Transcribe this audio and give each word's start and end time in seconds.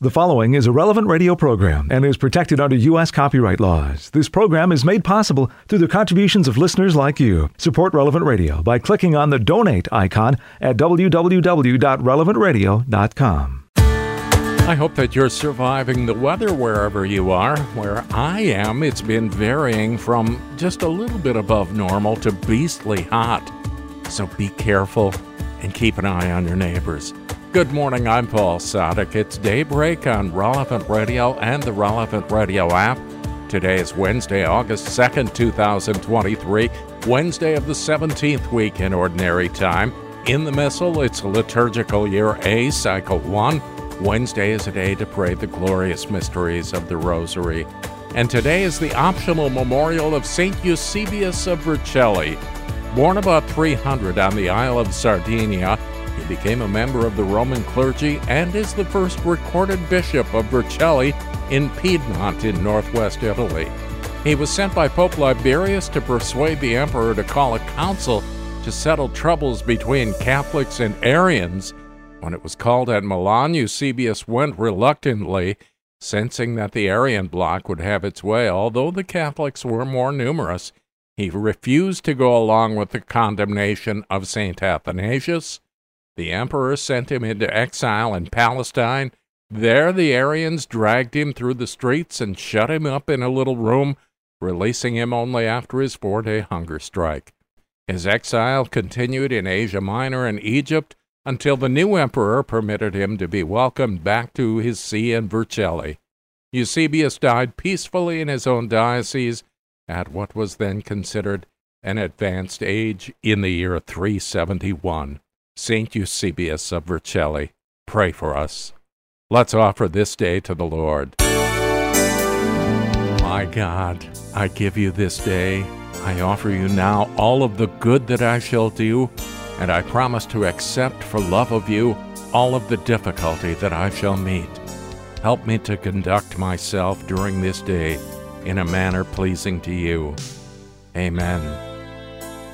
The 0.00 0.10
following 0.10 0.54
is 0.54 0.68
a 0.68 0.70
relevant 0.70 1.08
radio 1.08 1.34
program 1.34 1.88
and 1.90 2.04
is 2.04 2.16
protected 2.16 2.60
under 2.60 2.76
U.S. 2.76 3.10
copyright 3.10 3.58
laws. 3.58 4.10
This 4.10 4.28
program 4.28 4.70
is 4.70 4.84
made 4.84 5.02
possible 5.02 5.50
through 5.66 5.80
the 5.80 5.88
contributions 5.88 6.46
of 6.46 6.56
listeners 6.56 6.94
like 6.94 7.18
you. 7.18 7.50
Support 7.58 7.94
Relevant 7.94 8.24
Radio 8.24 8.62
by 8.62 8.78
clicking 8.78 9.16
on 9.16 9.30
the 9.30 9.40
donate 9.40 9.88
icon 9.90 10.36
at 10.60 10.76
www.relevantradio.com. 10.76 13.64
I 14.68 14.74
hope 14.76 14.94
that 14.94 15.16
you're 15.16 15.28
surviving 15.28 16.06
the 16.06 16.14
weather 16.14 16.54
wherever 16.54 17.04
you 17.04 17.32
are. 17.32 17.58
Where 17.74 18.04
I 18.12 18.42
am, 18.42 18.84
it's 18.84 19.02
been 19.02 19.28
varying 19.28 19.98
from 19.98 20.40
just 20.56 20.82
a 20.82 20.88
little 20.88 21.18
bit 21.18 21.34
above 21.34 21.74
normal 21.74 22.14
to 22.18 22.30
beastly 22.30 23.02
hot. 23.02 23.42
So 24.08 24.28
be 24.28 24.50
careful 24.50 25.12
and 25.60 25.74
keep 25.74 25.98
an 25.98 26.04
eye 26.04 26.30
on 26.30 26.46
your 26.46 26.54
neighbors. 26.54 27.12
Good 27.50 27.72
morning, 27.72 28.06
I'm 28.06 28.26
Paul 28.26 28.58
Sadek. 28.58 29.14
It's 29.14 29.38
daybreak 29.38 30.06
on 30.06 30.34
Relevant 30.34 30.86
Radio 30.86 31.32
and 31.38 31.62
the 31.62 31.72
Relevant 31.72 32.30
Radio 32.30 32.70
app. 32.74 32.98
Today 33.48 33.80
is 33.80 33.94
Wednesday, 33.94 34.44
August 34.44 34.86
2nd, 34.88 35.32
2023, 35.32 36.68
Wednesday 37.06 37.54
of 37.54 37.66
the 37.66 37.72
17th 37.72 38.52
week 38.52 38.80
in 38.80 38.92
Ordinary 38.92 39.48
Time. 39.48 39.94
In 40.26 40.44
the 40.44 40.52
Missal, 40.52 41.00
it's 41.00 41.24
liturgical 41.24 42.06
year 42.06 42.36
A, 42.42 42.68
cycle 42.68 43.18
1. 43.20 43.62
Wednesday 44.02 44.52
is 44.52 44.66
a 44.66 44.72
day 44.72 44.94
to 44.96 45.06
pray 45.06 45.32
the 45.32 45.46
glorious 45.46 46.10
mysteries 46.10 46.74
of 46.74 46.86
the 46.86 46.98
Rosary. 46.98 47.66
And 48.14 48.28
today 48.28 48.62
is 48.62 48.78
the 48.78 48.94
optional 48.94 49.48
memorial 49.48 50.14
of 50.14 50.26
St. 50.26 50.54
Eusebius 50.62 51.46
of 51.46 51.60
Vercelli. 51.60 52.38
Born 52.94 53.16
about 53.16 53.48
300 53.50 54.18
on 54.18 54.36
the 54.36 54.50
Isle 54.50 54.78
of 54.78 54.92
Sardinia, 54.92 55.78
became 56.28 56.60
a 56.60 56.68
member 56.68 57.06
of 57.06 57.16
the 57.16 57.24
Roman 57.24 57.62
clergy 57.64 58.20
and 58.28 58.54
is 58.54 58.74
the 58.74 58.84
first 58.84 59.18
recorded 59.24 59.88
bishop 59.88 60.32
of 60.34 60.44
Vercelli 60.46 61.14
in 61.50 61.70
Piedmont 61.70 62.44
in 62.44 62.62
northwest 62.62 63.22
Italy. 63.22 63.68
He 64.24 64.34
was 64.34 64.50
sent 64.50 64.74
by 64.74 64.88
Pope 64.88 65.16
Liberius 65.16 65.88
to 65.90 66.00
persuade 66.00 66.60
the 66.60 66.76
emperor 66.76 67.14
to 67.14 67.24
call 67.24 67.54
a 67.54 67.60
council 67.60 68.22
to 68.64 68.72
settle 68.72 69.08
troubles 69.08 69.62
between 69.62 70.12
Catholics 70.14 70.80
and 70.80 70.94
Arians. 71.02 71.72
When 72.20 72.34
it 72.34 72.42
was 72.42 72.54
called 72.54 72.90
at 72.90 73.04
Milan, 73.04 73.54
Eusebius 73.54 74.28
went 74.28 74.58
reluctantly, 74.58 75.56
sensing 76.00 76.56
that 76.56 76.72
the 76.72 76.88
Arian 76.88 77.28
bloc 77.28 77.68
would 77.68 77.80
have 77.80 78.04
its 78.04 78.22
way, 78.22 78.48
although 78.48 78.90
the 78.90 79.04
Catholics 79.04 79.64
were 79.64 79.84
more 79.84 80.12
numerous. 80.12 80.72
He 81.16 81.30
refused 81.30 82.04
to 82.04 82.14
go 82.14 82.36
along 82.36 82.76
with 82.76 82.90
the 82.90 83.00
condemnation 83.00 84.04
of 84.10 84.28
St. 84.28 84.62
Athanasius 84.62 85.60
the 86.18 86.32
emperor 86.32 86.74
sent 86.74 87.12
him 87.12 87.22
into 87.22 87.56
exile 87.56 88.12
in 88.12 88.26
Palestine. 88.26 89.12
There, 89.48 89.92
the 89.92 90.12
Arians 90.12 90.66
dragged 90.66 91.14
him 91.14 91.32
through 91.32 91.54
the 91.54 91.66
streets 91.68 92.20
and 92.20 92.36
shut 92.36 92.72
him 92.72 92.84
up 92.84 93.08
in 93.08 93.22
a 93.22 93.28
little 93.28 93.56
room, 93.56 93.96
releasing 94.40 94.96
him 94.96 95.12
only 95.12 95.46
after 95.46 95.80
his 95.80 95.94
four 95.94 96.22
day 96.22 96.40
hunger 96.40 96.80
strike. 96.80 97.32
His 97.86 98.04
exile 98.04 98.66
continued 98.66 99.30
in 99.30 99.46
Asia 99.46 99.80
Minor 99.80 100.26
and 100.26 100.42
Egypt 100.42 100.96
until 101.24 101.56
the 101.56 101.68
new 101.68 101.94
emperor 101.94 102.42
permitted 102.42 102.96
him 102.96 103.16
to 103.16 103.28
be 103.28 103.44
welcomed 103.44 104.02
back 104.02 104.34
to 104.34 104.56
his 104.56 104.80
see 104.80 105.12
in 105.12 105.28
Vercelli. 105.28 105.98
Eusebius 106.52 107.16
died 107.18 107.56
peacefully 107.56 108.20
in 108.20 108.26
his 108.26 108.44
own 108.44 108.66
diocese 108.66 109.44
at 109.86 110.08
what 110.08 110.34
was 110.34 110.56
then 110.56 110.82
considered 110.82 111.46
an 111.84 111.96
advanced 111.96 112.60
age 112.60 113.12
in 113.22 113.40
the 113.40 113.52
year 113.52 113.78
371. 113.78 115.20
St. 115.58 115.92
Eusebius 115.96 116.70
of 116.70 116.84
Vercelli, 116.84 117.50
pray 117.84 118.12
for 118.12 118.36
us. 118.36 118.72
Let's 119.28 119.54
offer 119.54 119.88
this 119.88 120.14
day 120.14 120.38
to 120.40 120.54
the 120.54 120.64
Lord. 120.64 121.16
My 123.20 123.44
God, 123.50 124.06
I 124.36 124.46
give 124.46 124.76
you 124.76 124.92
this 124.92 125.18
day. 125.18 125.64
I 126.04 126.20
offer 126.20 126.50
you 126.50 126.68
now 126.68 127.10
all 127.18 127.42
of 127.42 127.58
the 127.58 127.66
good 127.66 128.06
that 128.06 128.22
I 128.22 128.38
shall 128.38 128.70
do, 128.70 129.10
and 129.58 129.72
I 129.72 129.82
promise 129.82 130.26
to 130.26 130.46
accept 130.46 131.02
for 131.02 131.18
love 131.18 131.50
of 131.50 131.68
you 131.68 131.96
all 132.32 132.54
of 132.54 132.68
the 132.68 132.76
difficulty 132.76 133.54
that 133.54 133.72
I 133.72 133.90
shall 133.90 134.16
meet. 134.16 134.48
Help 135.22 135.44
me 135.44 135.58
to 135.58 135.76
conduct 135.76 136.38
myself 136.38 137.04
during 137.08 137.40
this 137.40 137.62
day 137.62 137.98
in 138.44 138.58
a 138.58 138.64
manner 138.64 139.02
pleasing 139.02 139.60
to 139.62 139.72
you. 139.72 140.14
Amen. 140.96 141.67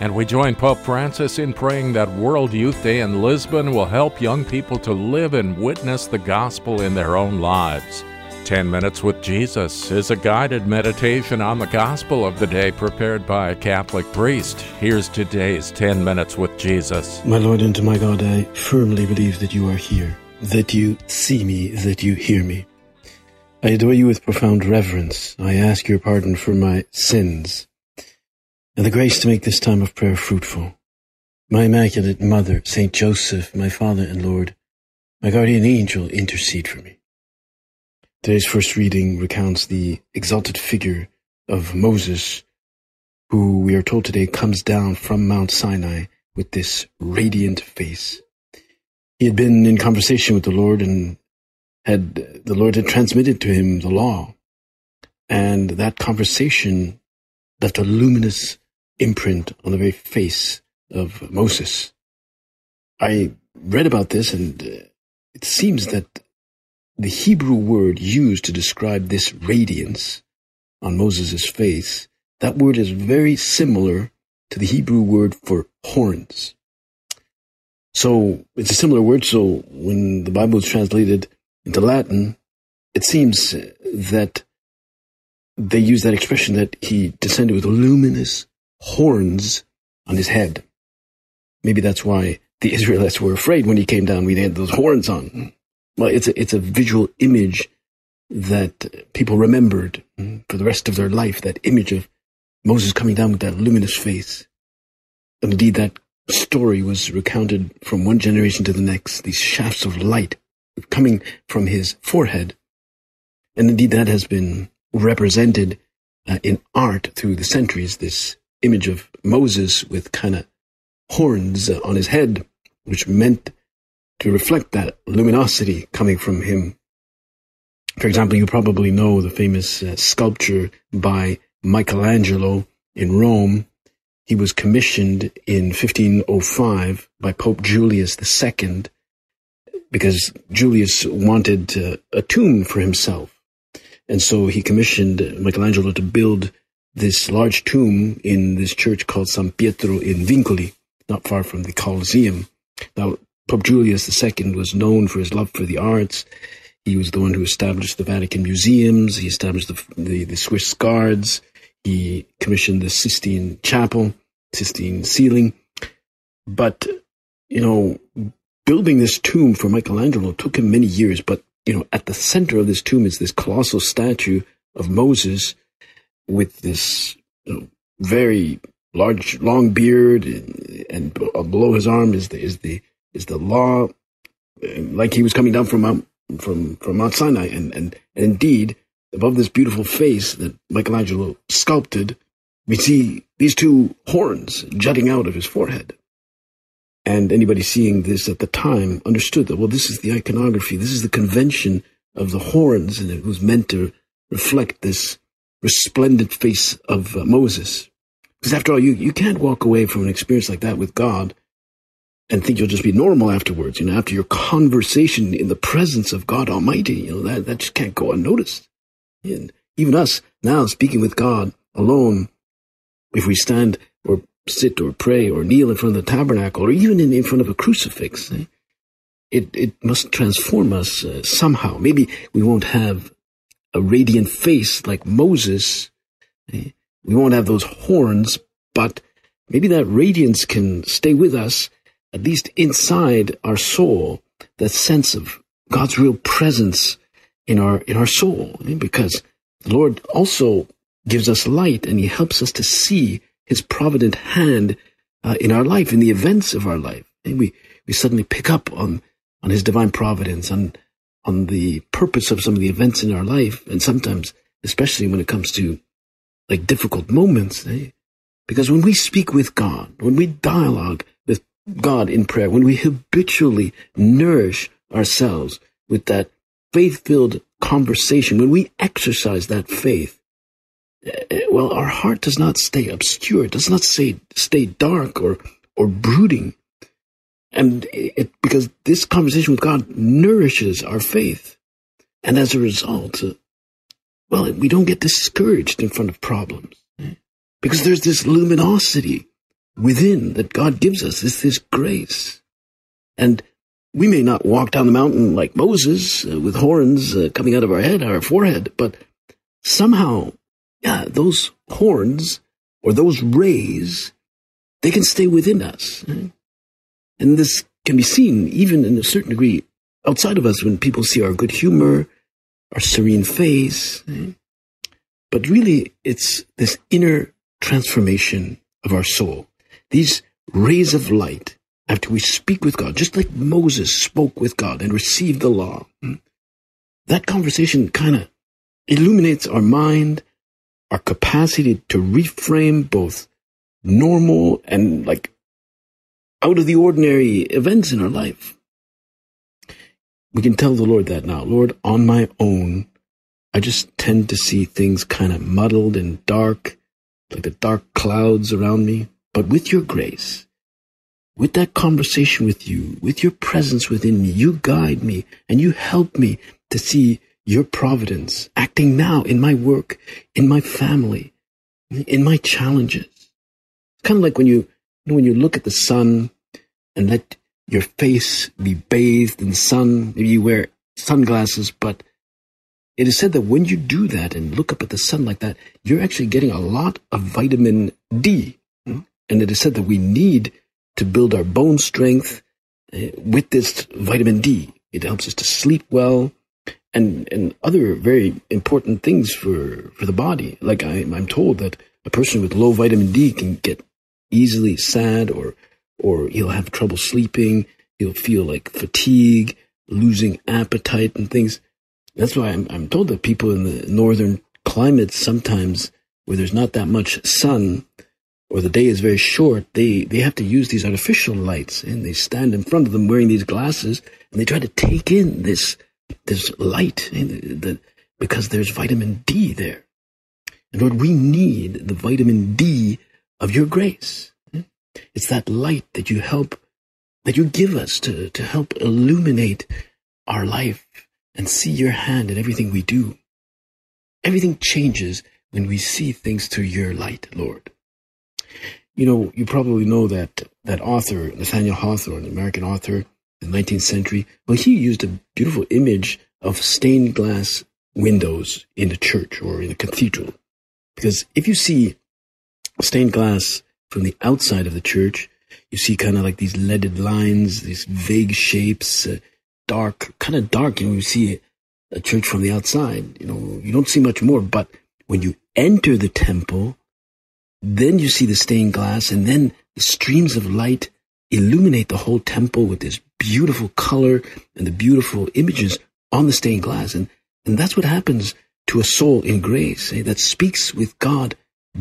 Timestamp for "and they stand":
421.82-422.54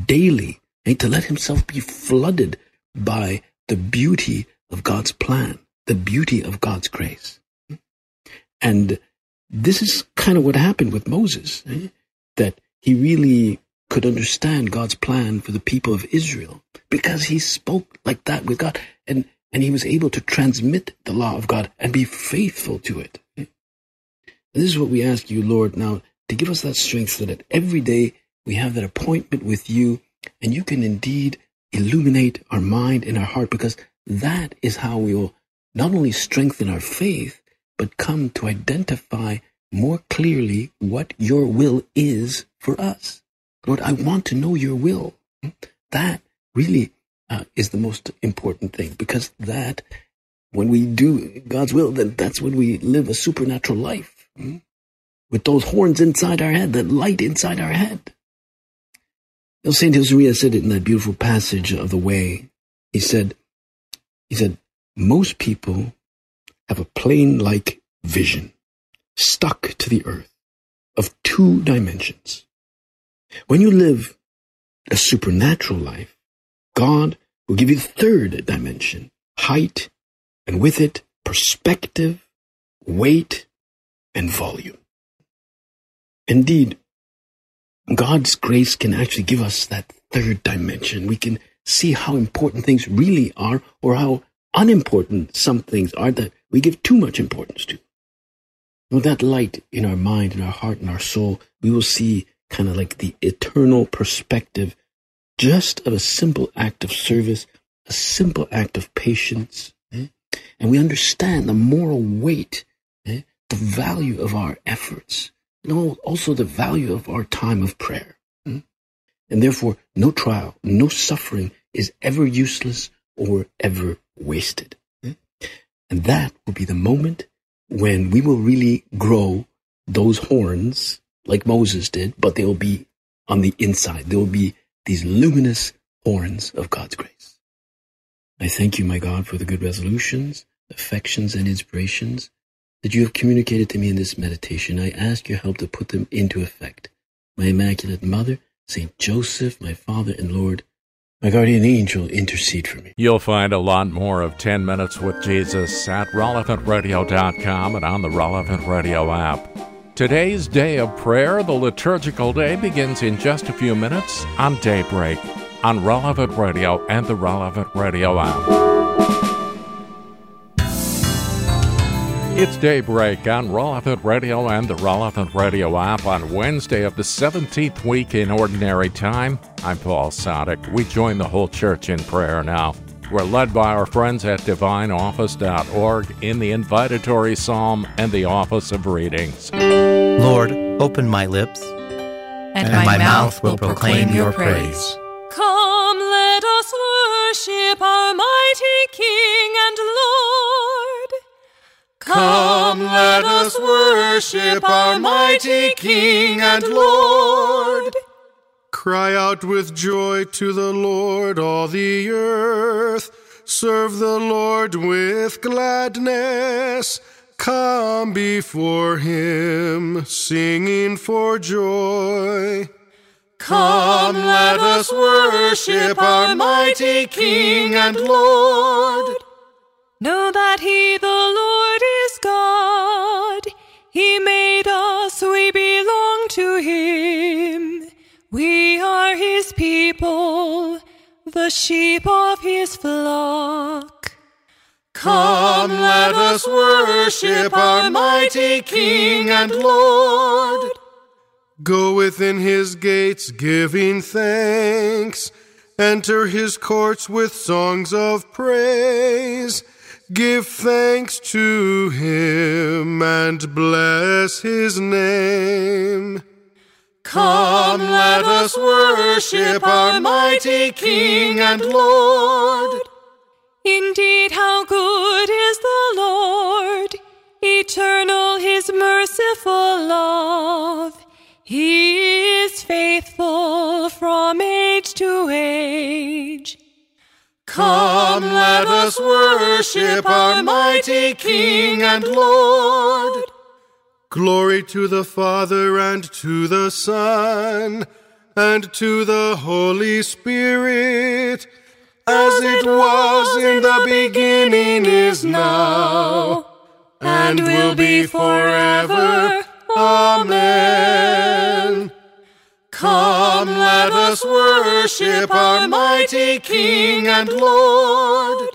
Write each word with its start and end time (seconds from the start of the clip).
daily 0.05 0.59
eh, 0.85 0.93
to 0.95 1.07
let 1.07 1.25
himself 1.25 1.65
be 1.67 1.79
flooded 1.79 2.57
by 2.95 3.41
the 3.67 3.75
beauty 3.75 4.45
of 4.71 4.83
God's 4.83 5.11
plan, 5.11 5.59
the 5.87 5.95
beauty 5.95 6.41
of 6.41 6.59
God's 6.59 6.87
grace. 6.87 7.39
And 8.61 8.99
this 9.49 9.81
is 9.81 10.05
kind 10.15 10.37
of 10.37 10.45
what 10.45 10.55
happened 10.55 10.93
with 10.93 11.07
Moses, 11.07 11.63
eh, 11.67 11.89
that 12.37 12.59
he 12.81 12.93
really 12.93 13.59
could 13.89 14.05
understand 14.05 14.71
God's 14.71 14.95
plan 14.95 15.39
for 15.39 15.51
the 15.51 15.59
people 15.59 15.93
of 15.93 16.05
Israel 16.05 16.63
because 16.89 17.25
he 17.25 17.37
spoke 17.37 17.99
like 18.05 18.23
that 18.23 18.45
with 18.45 18.57
God 18.57 18.79
and, 19.05 19.25
and 19.51 19.61
he 19.61 19.69
was 19.69 19.85
able 19.85 20.09
to 20.09 20.21
transmit 20.21 20.95
the 21.05 21.13
law 21.13 21.37
of 21.37 21.47
God 21.47 21.71
and 21.77 21.93
be 21.93 22.03
faithful 22.03 22.79
to 22.79 22.99
it. 22.99 23.19
And 23.37 23.47
this 24.53 24.63
is 24.63 24.79
what 24.79 24.89
we 24.89 25.03
ask 25.03 25.29
you, 25.29 25.43
Lord, 25.43 25.77
now 25.77 26.01
to 26.29 26.35
give 26.35 26.49
us 26.49 26.61
that 26.61 26.75
strength 26.75 27.11
so 27.11 27.25
that 27.25 27.43
every 27.51 27.81
day 27.81 28.13
we 28.45 28.55
have 28.55 28.73
that 28.73 28.83
appointment 28.83 29.43
with 29.43 29.69
you 29.69 30.01
and 30.41 30.53
you 30.53 30.63
can 30.63 30.83
indeed 30.83 31.37
illuminate 31.71 32.43
our 32.51 32.61
mind 32.61 33.03
and 33.03 33.17
our 33.17 33.25
heart 33.25 33.49
because 33.49 33.77
that 34.05 34.55
is 34.61 34.77
how 34.77 34.97
we 34.97 35.13
will 35.15 35.33
not 35.75 35.93
only 35.93 36.11
strengthen 36.11 36.69
our 36.69 36.79
faith, 36.79 37.41
but 37.77 37.97
come 37.97 38.29
to 38.31 38.47
identify 38.47 39.37
more 39.71 40.01
clearly 40.09 40.71
what 40.79 41.13
your 41.17 41.45
will 41.45 41.83
is 41.95 42.45
for 42.59 42.79
us. 42.79 43.23
Lord, 43.65 43.81
I 43.81 43.93
want 43.93 44.25
to 44.25 44.35
know 44.35 44.55
your 44.55 44.75
will. 44.75 45.15
That 45.91 46.21
really 46.53 46.91
uh, 47.29 47.45
is 47.55 47.69
the 47.69 47.77
most 47.77 48.11
important 48.21 48.73
thing 48.73 48.93
because 48.97 49.31
that, 49.39 49.81
when 50.51 50.69
we 50.69 50.85
do 50.85 51.39
God's 51.47 51.73
will, 51.73 51.91
then 51.91 52.15
that's 52.15 52.41
when 52.41 52.55
we 52.55 52.77
live 52.79 53.09
a 53.09 53.13
supernatural 53.13 53.79
life 53.79 54.27
hmm? 54.37 54.57
with 55.31 55.43
those 55.43 55.63
horns 55.63 55.99
inside 55.99 56.41
our 56.41 56.51
head, 56.51 56.73
that 56.73 56.89
light 56.89 57.21
inside 57.21 57.59
our 57.59 57.73
head. 57.73 58.12
You 59.63 59.71
Saint 59.71 59.95
Josemaria 59.95 60.35
said 60.35 60.55
it 60.55 60.63
in 60.63 60.69
that 60.69 60.83
beautiful 60.83 61.13
passage 61.13 61.71
of 61.71 61.89
the 61.89 61.97
way. 61.97 62.49
He 62.91 62.99
said, 62.99 63.35
he 64.29 64.35
said, 64.35 64.57
most 64.95 65.37
people 65.37 65.93
have 66.67 66.79
a 66.79 66.85
plane-like 66.85 67.81
vision 68.03 68.53
stuck 69.15 69.75
to 69.77 69.89
the 69.89 70.05
earth 70.05 70.33
of 70.97 71.15
two 71.23 71.61
dimensions. 71.63 72.45
When 73.47 73.61
you 73.61 73.71
live 73.71 74.17
a 74.91 74.97
supernatural 74.97 75.79
life, 75.79 76.17
God 76.75 77.17
will 77.47 77.55
give 77.55 77.69
you 77.69 77.77
the 77.77 77.81
third 77.81 78.45
dimension, 78.45 79.11
height, 79.39 79.89
and 80.45 80.59
with 80.59 80.81
it, 80.81 81.03
perspective, 81.23 82.27
weight, 82.85 83.47
and 84.13 84.29
volume. 84.29 84.77
Indeed, 86.27 86.77
God's 87.93 88.35
grace 88.35 88.75
can 88.75 88.93
actually 88.93 89.23
give 89.23 89.41
us 89.41 89.65
that 89.65 89.91
third 90.11 90.43
dimension. 90.43 91.07
We 91.07 91.17
can 91.17 91.39
see 91.65 91.93
how 91.93 92.15
important 92.15 92.65
things 92.65 92.87
really 92.87 93.33
are 93.35 93.61
or 93.81 93.95
how 93.95 94.23
unimportant 94.53 95.35
some 95.35 95.59
things 95.59 95.93
are 95.93 96.11
that 96.11 96.31
we 96.51 96.61
give 96.61 96.81
too 96.83 96.97
much 96.97 97.19
importance 97.19 97.65
to. 97.65 97.79
With 98.91 99.03
that 99.03 99.23
light 99.23 99.63
in 99.71 99.85
our 99.85 99.95
mind, 99.95 100.33
in 100.33 100.41
our 100.41 100.51
heart, 100.51 100.79
in 100.79 100.87
our 100.87 100.99
soul, 100.99 101.41
we 101.61 101.71
will 101.71 101.81
see 101.81 102.27
kind 102.49 102.69
of 102.69 102.77
like 102.77 102.99
the 102.99 103.15
eternal 103.21 103.85
perspective 103.85 104.75
just 105.37 105.85
of 105.87 105.93
a 105.93 105.99
simple 105.99 106.51
act 106.55 106.83
of 106.83 106.91
service, 106.91 107.47
a 107.87 107.93
simple 107.93 108.47
act 108.51 108.77
of 108.77 108.93
patience. 108.93 109.73
Eh? 109.91 110.07
And 110.59 110.69
we 110.69 110.77
understand 110.77 111.49
the 111.49 111.53
moral 111.53 112.01
weight, 112.01 112.65
eh? 113.05 113.21
the 113.49 113.55
value 113.55 114.21
of 114.21 114.35
our 114.35 114.57
efforts, 114.65 115.31
and 115.63 115.97
also 116.03 116.33
the 116.33 116.43
value 116.43 116.93
of 116.93 117.09
our 117.09 117.23
time 117.23 117.63
of 117.63 117.77
prayer. 117.77 118.17
Eh? 118.45 118.59
And 119.29 119.41
therefore, 119.41 119.77
no 119.95 120.11
trial, 120.11 120.55
no 120.63 120.87
suffering 120.87 121.51
is 121.73 121.93
ever 122.01 122.25
useless 122.25 122.89
or 123.15 123.47
ever 123.59 123.97
wasted. 124.17 124.75
Eh? 125.03 125.13
And 125.89 126.03
that 126.03 126.33
will 126.45 126.53
be 126.53 126.65
the 126.65 126.73
moment 126.73 127.27
when 127.69 128.09
we 128.09 128.21
will 128.21 128.37
really 128.37 128.83
grow 128.97 129.45
those 129.87 130.17
horns 130.17 131.01
like 131.25 131.45
Moses 131.45 131.89
did, 131.89 132.13
but 132.17 132.35
they 132.35 132.45
will 132.45 132.53
be 132.53 132.85
on 133.27 133.41
the 133.41 133.53
inside. 133.57 134.05
There 134.05 134.19
will 134.19 134.25
be 134.25 134.55
these 134.85 135.05
luminous 135.05 135.73
horns 136.05 136.51
of 136.51 136.69
God's 136.69 136.95
grace. 136.95 137.39
I 138.39 138.49
thank 138.49 138.77
you, 138.77 138.85
my 138.85 138.99
God, 138.99 139.25
for 139.25 139.37
the 139.37 139.45
good 139.45 139.61
resolutions, 139.61 140.45
affections, 140.69 141.35
and 141.35 141.47
inspirations 141.47 142.29
that 142.83 142.93
you 142.93 143.01
have 143.01 143.13
communicated 143.13 143.69
to 143.69 143.79
me 143.79 143.89
in 143.89 143.95
this 143.95 144.17
meditation. 144.17 144.79
I 144.79 144.91
ask 144.91 145.27
your 145.27 145.39
help 145.39 145.57
to 145.57 145.67
put 145.67 145.87
them 145.89 146.07
into 146.11 146.41
effect. 146.41 146.89
My 147.37 147.45
Immaculate 147.45 148.03
Mother, 148.03 148.39
Saint 148.67 148.97
Joseph, 148.99 149.59
my 149.59 149.73
Father 149.73 150.13
and 150.17 150.31
Lord, 150.31 150.63
my 151.21 151.29
guardian 151.29 151.63
angel, 151.63 152.07
intercede 152.09 152.67
for 152.67 152.81
me. 152.81 152.93
You'll 152.97 153.17
find 153.17 153.53
a 153.53 153.57
lot 153.57 153.87
more 153.87 154.21
of 154.21 154.37
10 154.37 154.65
Minutes 154.65 154.99
with 154.99 155.23
Jesus 155.23 155.87
at 155.87 156.07
relevantradio.com 156.09 157.75
and 157.75 157.85
on 157.85 158.01
the 158.01 158.09
Relevant 158.09 158.67
Radio 158.67 159.11
app. 159.11 159.47
Today's 159.95 160.47
day 160.47 160.79
of 160.79 160.95
prayer, 160.97 161.41
the 161.41 161.53
liturgical 161.53 162.33
day, 162.33 162.57
begins 162.57 163.03
in 163.03 163.17
just 163.17 163.47
a 163.47 163.53
few 163.53 163.73
minutes 163.73 164.25
on 164.37 164.59
Daybreak 164.59 165.19
on 165.63 165.85
Relevant 165.85 166.33
Radio 166.33 166.85
and 166.87 167.05
the 167.05 167.15
Relevant 167.15 167.73
Radio 167.73 168.19
app. 168.19 169.02
It's 172.35 172.57
Daybreak 172.57 173.27
on 173.27 173.53
Relevant 173.53 174.03
Radio 174.03 174.49
and 174.49 174.67
the 174.67 174.73
Relevant 174.77 175.35
Radio 175.35 175.77
app 175.77 176.07
on 176.07 176.33
Wednesday 176.33 176.81
of 176.81 176.95
the 176.95 177.03
17th 177.03 177.85
week 177.85 178.15
in 178.15 178.31
Ordinary 178.31 178.89
Time. 178.89 179.37
I'm 179.63 179.77
Paul 179.77 180.09
Sadek. 180.09 180.73
We 180.73 180.83
join 180.85 181.19
the 181.19 181.27
whole 181.27 181.47
church 181.47 181.89
in 181.89 181.99
prayer 181.99 182.41
now. 182.43 182.73
We're 183.11 183.21
led 183.21 183.53
by 183.53 183.75
our 183.75 183.85
friends 183.85 184.25
at 184.25 184.41
divineoffice.org 184.41 186.15
in 186.23 186.39
the 186.39 186.49
invitatory 186.49 187.37
psalm 187.37 187.87
and 187.99 188.11
the 188.11 188.25
office 188.25 188.71
of 188.71 188.87
readings. 188.87 189.51
Lord, 189.53 190.51
open 190.81 191.07
my 191.07 191.27
lips, 191.27 191.61
and, 191.61 192.67
and 192.67 192.73
my, 192.73 192.83
my, 192.83 192.97
mouth 192.97 193.43
will 193.43 193.57
proclaim 193.57 194.09
your 194.09 194.33
praise. 194.33 194.97
Come, 195.29 195.99
let 195.99 196.43
us 196.43 196.73
worship 196.73 197.79
our 197.79 198.15
mighty 198.15 198.87
King 198.91 199.51
and 199.67 199.77
Lord. 199.77 200.52
Come, 202.05 202.79
let 202.79 203.23
us 203.23 203.57
worship 203.57 204.67
our 204.67 204.99
mighty 204.99 205.73
King 205.75 206.41
and 206.41 206.63
Lord. 206.67 207.93
Cry 208.71 209.15
out 209.15 209.45
with 209.45 209.73
joy 209.73 210.25
to 210.25 210.51
the 210.51 210.73
Lord, 210.73 211.39
all 211.39 211.69
the 211.69 212.09
earth. 212.09 213.41
Serve 213.45 213.99
the 213.99 214.19
Lord 214.19 214.75
with 214.75 215.41
gladness. 215.41 216.99
Come 217.37 218.11
before 218.11 218.97
him, 218.97 220.03
singing 220.05 220.97
for 220.97 221.39
joy. 221.39 222.67
Come, 223.37 224.15
let 224.17 224.59
us 224.59 224.91
worship 224.91 226.01
our 226.01 226.35
mighty 226.35 227.07
King 227.07 227.75
and 227.75 227.95
Lord. 227.95 229.17
Know 230.03 230.31
that 230.33 230.59
he, 230.59 230.97
the 230.97 231.07
Lord, 231.07 231.81
is 232.03 232.19
God. 232.21 233.41
He 233.89 234.19
made 234.19 234.67
us, 234.67 235.21
we 235.21 235.49
belong 235.51 236.27
to 236.31 236.57
him. 236.57 237.87
We 238.29 238.81
are 238.81 239.15
his 239.15 239.53
people, 239.53 240.81
the 241.25 241.49
sheep 241.49 242.05
of 242.05 242.41
his 242.41 242.75
flock. 242.75 244.17
Come, 244.91 245.71
let 245.71 246.13
us 246.15 246.45
worship 246.45 247.55
our 247.55 247.89
mighty 247.89 248.61
King 248.61 249.29
and 249.29 249.53
Lord. 249.55 250.69
Go 251.63 251.93
within 251.93 252.39
his 252.41 252.75
gates 252.75 253.31
giving 253.31 254.01
thanks. 254.01 255.31
Enter 255.79 256.25
his 256.25 256.57
courts 256.57 257.07
with 257.07 257.33
songs 257.33 257.93
of 257.93 258.29
praise. 258.33 259.63
Give 260.13 260.47
thanks 260.47 261.19
to 261.19 261.89
him 261.89 263.01
and 263.01 263.53
bless 263.55 264.41
his 264.41 264.79
name. 264.79 266.21
Come, 267.03 267.81
let 267.81 268.23
us 268.23 268.55
worship 268.57 269.65
our 269.65 269.99
mighty 269.99 270.71
King 270.71 271.39
and 271.39 271.61
Lord. 271.61 272.81
Indeed, 273.65 274.31
how 274.31 274.65
good 274.65 275.29
is 275.29 275.57
the 275.59 275.93
Lord! 275.95 276.95
Eternal 277.41 278.39
his 278.39 278.71
merciful 278.73 279.85
love. 279.85 281.05
He 281.43 282.43
is 282.43 282.63
faithful 282.63 283.89
from 283.89 284.41
age 284.41 284.93
to 284.93 285.29
age. 285.29 286.62
Come, 287.53 288.23
let 288.23 288.67
us 288.67 288.99
worship 288.99 290.09
our 290.09 290.41
mighty 290.41 291.13
King 291.13 291.83
and 291.83 292.03
Lord. 292.03 293.25
Glory 294.09 294.63
to 294.63 294.87
the 294.87 295.03
Father 295.03 295.77
and 295.77 296.03
to 296.13 296.47
the 296.47 296.71
Son 296.71 297.85
and 298.35 298.73
to 298.73 299.05
the 299.05 299.35
Holy 299.35 300.01
Spirit, 300.01 301.45
as 302.07 302.33
it 302.41 302.65
was 302.65 303.37
in 303.37 303.61
the 303.61 303.83
beginning, 303.85 304.87
is 304.87 305.23
now, 305.23 306.47
and 307.01 307.39
will 307.39 307.75
be 307.75 308.07
forever. 308.07 309.45
Amen. 309.77 310.73
Come, 312.83 313.47
let 313.47 313.93
us 313.93 314.25
worship 314.25 315.33
our 315.33 315.69
mighty 315.69 316.37
King 316.39 317.07
and 317.07 317.29
Lord. 317.29 318.49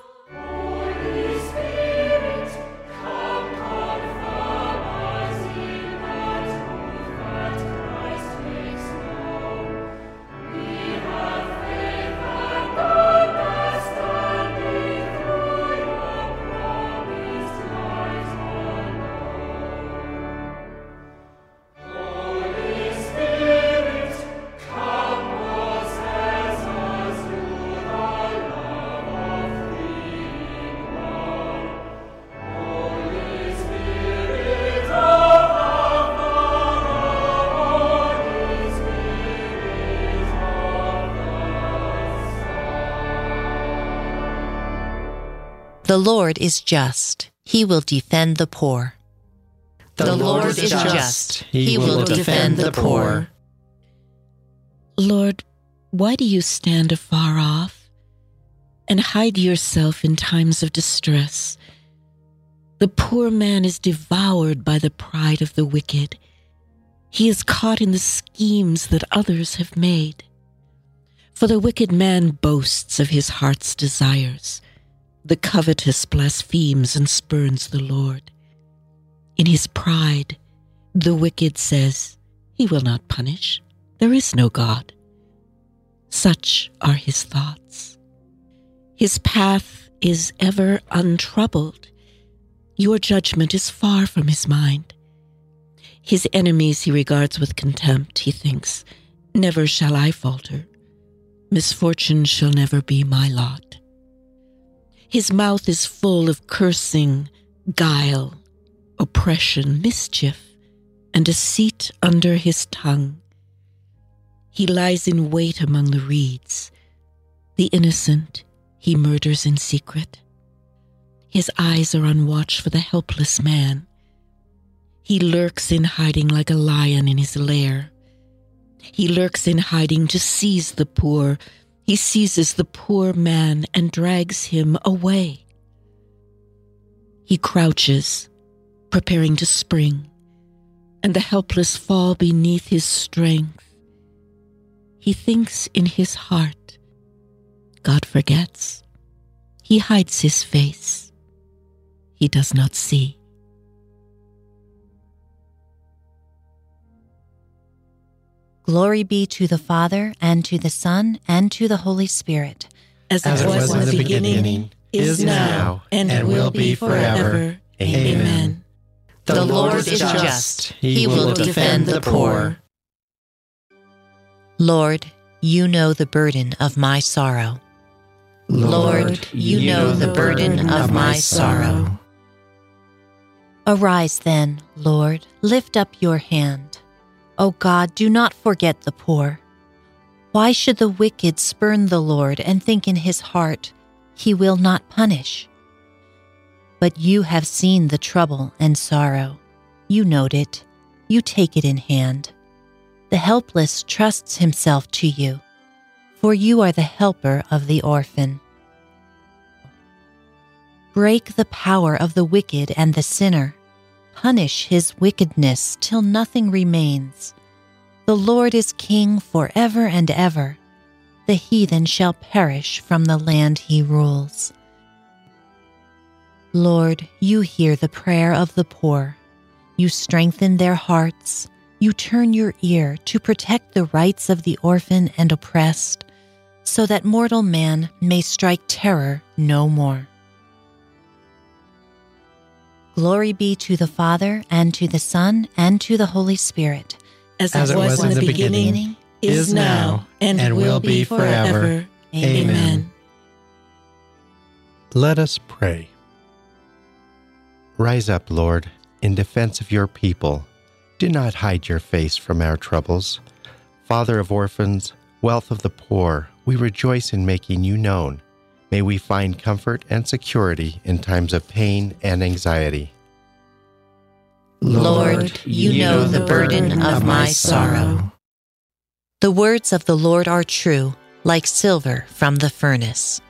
The 45.89 45.97
Lord 45.97 46.37
is 46.39 46.61
just. 46.61 47.31
He 47.47 47.65
will 47.65 47.81
defend 47.81 48.37
the 48.37 48.47
poor. 48.47 48.93
The, 49.97 50.05
The 50.05 50.17
Lord, 50.17 50.43
Lord 50.43 50.51
is 50.51 50.59
is 50.59 50.71
just. 50.71 50.95
just. 50.95 51.43
He, 51.45 51.65
He 51.65 51.79
will 51.79 51.99
will 51.99 52.05
defend 52.05 52.59
the 52.59 52.71
poor. 52.71 53.31
Lord, 54.99 55.45
why 55.91 56.15
do 56.15 56.27
you 56.27 56.43
stand 56.43 56.93
afar 56.93 57.39
off 57.39 57.89
and 58.87 59.01
hide 59.01 59.39
yourself 59.39 60.05
in 60.05 60.15
times 60.15 60.63
of 60.63 60.75
distress? 60.75 61.57
The 62.81 62.89
poor 62.89 63.31
man 63.31 63.65
is 63.65 63.79
devoured 63.79 64.67
by 64.67 64.79
the 64.79 64.91
pride 64.91 65.41
of 65.41 65.55
the 65.55 65.65
wicked. 65.65 66.19
He 67.09 67.31
is 67.31 67.43
caught 67.43 67.81
in 67.81 67.93
the 67.93 67.99
schemes 67.99 68.89
that 68.89 69.05
others 69.11 69.55
have 69.55 69.75
made. 69.75 70.23
For 71.33 71.47
the 71.47 71.59
wicked 71.59 71.91
man 71.91 72.33
boasts 72.43 73.01
of 73.01 73.09
his 73.09 73.31
heart's 73.31 73.75
desires. 73.75 74.61
The 75.29 75.37
covetous 75.37 76.07
blasphemes 76.07 76.97
and 76.97 77.07
spurns 77.07 77.69
the 77.69 77.83
Lord. 77.83 78.31
In 79.37 79.45
his 79.45 79.67
pride, 79.67 80.39
the 80.95 81.15
wicked 81.15 81.59
says, 81.59 82.17
He 82.55 82.65
will 82.65 82.81
not 82.81 83.09
punish. 83.09 83.61
There 83.99 84.15
is 84.15 84.35
no 84.35 84.49
God. 84.49 84.95
Such 86.09 86.71
are 86.81 86.95
his 86.95 87.25
thoughts. 87.25 87.99
His 88.97 89.19
path 89.19 89.91
is 90.01 90.33
ever 90.41 90.81
untroubled. 90.91 91.89
Your 92.77 92.99
judgment 92.99 93.53
is 93.53 93.69
far 93.69 94.07
from 94.07 94.29
his 94.29 94.49
mind. 94.49 94.95
His 96.01 96.27
enemies 96.33 96.85
he 96.85 96.91
regards 96.91 97.39
with 97.39 97.55
contempt. 97.55 98.21
He 98.21 98.33
thinks, 98.33 98.83
Never 99.35 99.67
shall 99.67 99.95
I 99.95 100.11
falter. 100.11 100.67
Misfortune 101.51 102.25
shall 102.25 102.51
never 102.51 102.81
be 102.81 103.05
my 103.05 103.29
lot. 103.29 103.77
His 105.09 105.33
mouth 105.33 105.69
is 105.69 105.87
full 105.87 106.29
of 106.29 106.47
cursing, 106.47 107.31
guile, 107.75 108.35
oppression, 108.99 109.81
mischief, 109.81 110.39
and 111.15 111.25
deceit 111.25 111.91
under 112.03 112.37
his 112.37 112.67
tongue. 112.67 113.21
He 114.51 114.67
lies 114.67 115.09
in 115.09 115.31
wait 115.31 115.61
among 115.63 115.93
the 115.93 116.01
reeds. 116.01 116.71
The 117.57 117.67
innocent 117.67 118.45
he 118.79 118.95
murders 118.97 119.47
in 119.47 119.57
secret. 119.57 120.21
His 121.29 121.51
eyes 121.59 121.95
are 121.95 122.05
on 122.05 122.27
watch 122.27 122.61
for 122.61 122.71
the 122.71 122.79
helpless 122.79 123.43
man. 123.43 123.87
He 125.03 125.21
lurks 125.21 125.73
in 125.73 125.85
hiding 125.85 126.29
like 126.29 126.51
a 126.51 126.55
lion 126.55 127.09
in 127.09 127.19
his 127.19 127.37
lair. 127.37 127.91
He 128.81 129.09
lurks 129.09 129.47
in 129.47 129.59
hiding 129.59 130.07
to 130.09 130.21
seize 130.21 130.73
the 130.73 130.87
poor. 130.87 131.39
He 131.89 131.97
seizes 131.97 132.53
the 132.53 132.67
poor 132.67 133.15
man 133.15 133.65
and 133.73 133.91
drags 133.91 134.45
him 134.45 134.77
away. 134.85 135.47
He 137.25 137.39
crouches, 137.39 138.29
preparing 138.91 139.37
to 139.37 139.47
spring, 139.47 140.11
and 141.03 141.15
the 141.15 141.21
helpless 141.21 141.79
fall 141.79 142.15
beneath 142.15 142.69
his 142.69 142.85
strength. 142.85 143.75
He 144.99 145.15
thinks 145.15 145.67
in 145.73 145.87
his 145.87 146.15
heart, 146.15 146.77
God 147.83 148.05
forgets. 148.05 148.83
He 149.63 149.79
hides 149.79 150.21
his 150.21 150.45
face. 150.45 151.11
He 152.17 152.29
does 152.29 152.53
not 152.53 152.75
see. 152.75 153.18
Glory 158.69 159.03
be 159.03 159.25
to 159.25 159.47
the 159.47 159.57
Father, 159.57 160.13
and 160.21 160.45
to 160.45 160.59
the 160.59 160.69
Son, 160.69 161.19
and 161.27 161.51
to 161.53 161.69
the 161.69 161.79
Holy 161.79 162.07
Spirit. 162.07 162.69
As, 163.11 163.25
As 163.25 163.41
it 163.41 163.47
was, 163.47 163.73
in 163.73 163.81
the 163.81 163.97
beginning, 163.97 164.35
beginning, 164.35 164.71
is 164.93 165.25
now, 165.25 165.85
and, 165.91 166.29
will 166.29 166.51
be 166.51 166.75
forever. 166.75 167.59
Amen. 167.81 168.63
The 169.25 169.43
Lord 169.43 169.77
is 169.77 169.99
just. 169.99 170.73
He 170.83 171.07
will 171.07 171.33
defend 171.33 171.87
the 171.87 172.03
poor. 172.03 172.59
Lord, 174.59 175.07
you 175.41 175.67
know 175.67 175.95
the 175.95 176.05
burden 176.05 176.53
of 176.61 176.77
my 176.77 176.99
sorrow. 176.99 177.63
Lord, 178.51 179.27
you 179.33 179.67
know 179.67 179.93
the 179.93 180.13
burden 180.13 180.69
of 180.69 180.93
my 180.93 181.15
sorrow. 181.15 181.99
Arise 183.67 184.19
then, 184.19 184.61
Lord, 184.77 185.27
lift 185.41 185.79
up 185.79 185.89
your 186.01 186.19
hand. 186.19 186.68
O 187.39 187.53
God, 187.53 187.95
do 187.95 188.11
not 188.11 188.35
forget 188.35 188.83
the 188.83 188.93
poor. 188.93 189.41
Why 190.33 190.53
should 190.53 190.77
the 190.77 190.89
wicked 190.89 191.39
spurn 191.39 191.87
the 191.87 192.01
Lord 192.01 192.41
and 192.41 192.63
think 192.63 192.89
in 192.89 192.97
his 192.97 193.21
heart, 193.21 193.73
He 194.15 194.35
will 194.35 194.57
not 194.57 194.89
punish? 194.91 195.49
But 196.81 196.99
you 196.99 197.23
have 197.23 197.47
seen 197.47 197.89
the 197.89 197.99
trouble 197.99 198.53
and 198.59 198.77
sorrow. 198.77 199.39
You 199.89 200.05
note 200.05 200.35
it. 200.35 200.65
You 201.09 201.23
take 201.23 201.57
it 201.57 201.65
in 201.65 201.79
hand. 201.79 202.33
The 203.11 203.17
helpless 203.17 203.83
trusts 203.85 204.37
himself 204.37 204.91
to 204.93 205.07
you, 205.07 205.41
for 206.17 206.35
you 206.35 206.61
are 206.61 206.73
the 206.73 206.83
helper 206.83 207.43
of 207.51 207.67
the 207.67 207.81
orphan. 207.83 208.41
Break 210.93 211.37
the 211.37 211.47
power 211.47 211.97
of 211.97 212.15
the 212.15 212.25
wicked 212.25 212.73
and 212.77 212.93
the 212.93 213.03
sinner. 213.03 213.55
Punish 214.23 214.67
his 214.67 214.99
wickedness 214.99 215.79
till 215.81 216.03
nothing 216.03 216.51
remains. 216.51 217.35
The 218.07 218.17
Lord 218.17 218.53
is 218.53 218.73
king 218.73 219.21
forever 219.21 219.87
and 219.87 220.11
ever. 220.11 220.59
The 221.29 221.35
heathen 221.35 221.87
shall 221.87 222.15
perish 222.15 222.81
from 222.81 223.05
the 223.05 223.17
land 223.17 223.61
he 223.61 223.81
rules. 223.81 224.53
Lord, 226.53 227.07
you 227.21 227.43
hear 227.43 227.77
the 227.77 227.89
prayer 227.89 228.35
of 228.35 228.53
the 228.57 228.65
poor. 228.65 229.17
You 229.77 229.89
strengthen 229.89 230.57
their 230.57 230.75
hearts. 230.75 231.47
You 231.79 231.93
turn 231.93 232.35
your 232.35 232.55
ear 232.61 232.97
to 233.05 233.21
protect 233.21 233.73
the 233.73 233.85
rights 233.93 234.29
of 234.29 234.43
the 234.43 234.59
orphan 234.65 235.13
and 235.17 235.31
oppressed, 235.31 236.05
so 236.65 236.87
that 236.87 237.05
mortal 237.05 237.45
man 237.45 237.89
may 238.01 238.23
strike 238.23 238.63
terror 238.67 239.23
no 239.37 239.69
more. 239.69 240.09
Glory 242.99 243.33
be 243.33 243.55
to 243.55 243.77
the 243.77 243.87
Father, 243.87 244.43
and 244.51 244.75
to 244.75 244.89
the 244.89 244.99
Son, 244.99 245.47
and 245.57 245.81
to 245.83 245.97
the 245.97 246.07
Holy 246.07 246.35
Spirit. 246.35 246.97
As, 247.39 247.55
as 247.55 247.71
it 247.71 247.77
was, 247.77 247.91
was 247.91 248.03
in 248.03 248.15
the 248.19 248.27
beginning, 248.27 248.73
beginning 248.73 248.97
is 249.23 249.55
now, 249.55 250.09
and, 250.21 250.41
and 250.41 250.57
will 250.57 250.81
be 250.81 251.05
forever. 251.05 251.61
forever. 251.61 251.89
Amen. 252.13 252.49
Amen. 252.49 252.91
Let 254.95 255.21
us 255.21 255.39
pray. 255.47 255.91
Rise 257.77 258.11
up, 258.11 258.33
Lord, 258.33 258.69
in 259.01 259.15
defense 259.15 259.61
of 259.61 259.71
your 259.71 259.87
people. 259.87 260.45
Do 260.99 261.09
not 261.09 261.35
hide 261.35 261.69
your 261.69 261.79
face 261.79 262.17
from 262.17 262.43
our 262.43 262.57
troubles. 262.57 263.21
Father 263.85 264.19
of 264.19 264.33
orphans, 264.33 264.93
wealth 265.23 265.53
of 265.53 265.63
the 265.63 265.71
poor, 265.71 266.31
we 266.45 266.57
rejoice 266.57 267.13
in 267.13 267.25
making 267.25 267.63
you 267.63 267.77
known. 267.77 268.23
May 268.71 268.83
we 268.83 268.99
find 268.99 269.39
comfort 269.39 269.85
and 269.89 270.07
security 270.07 270.81
in 270.85 270.99
times 270.99 271.33
of 271.33 271.49
pain 271.49 271.95
and 272.03 272.23
anxiety. 272.23 272.93
Lord, 274.61 275.41
you 275.45 275.79
know 275.79 276.05
the 276.05 276.25
burden 276.27 276.83
of 276.83 277.05
my 277.05 277.29
sorrow. 277.29 278.13
The 279.21 279.31
words 279.31 279.73
of 279.73 279.85
the 279.85 279.97
Lord 279.97 280.29
are 280.29 280.45
true, 280.45 280.95
like 281.25 281.47
silver 281.47 282.07
from 282.09 282.37
the 282.37 282.51
furnace. 282.51 283.21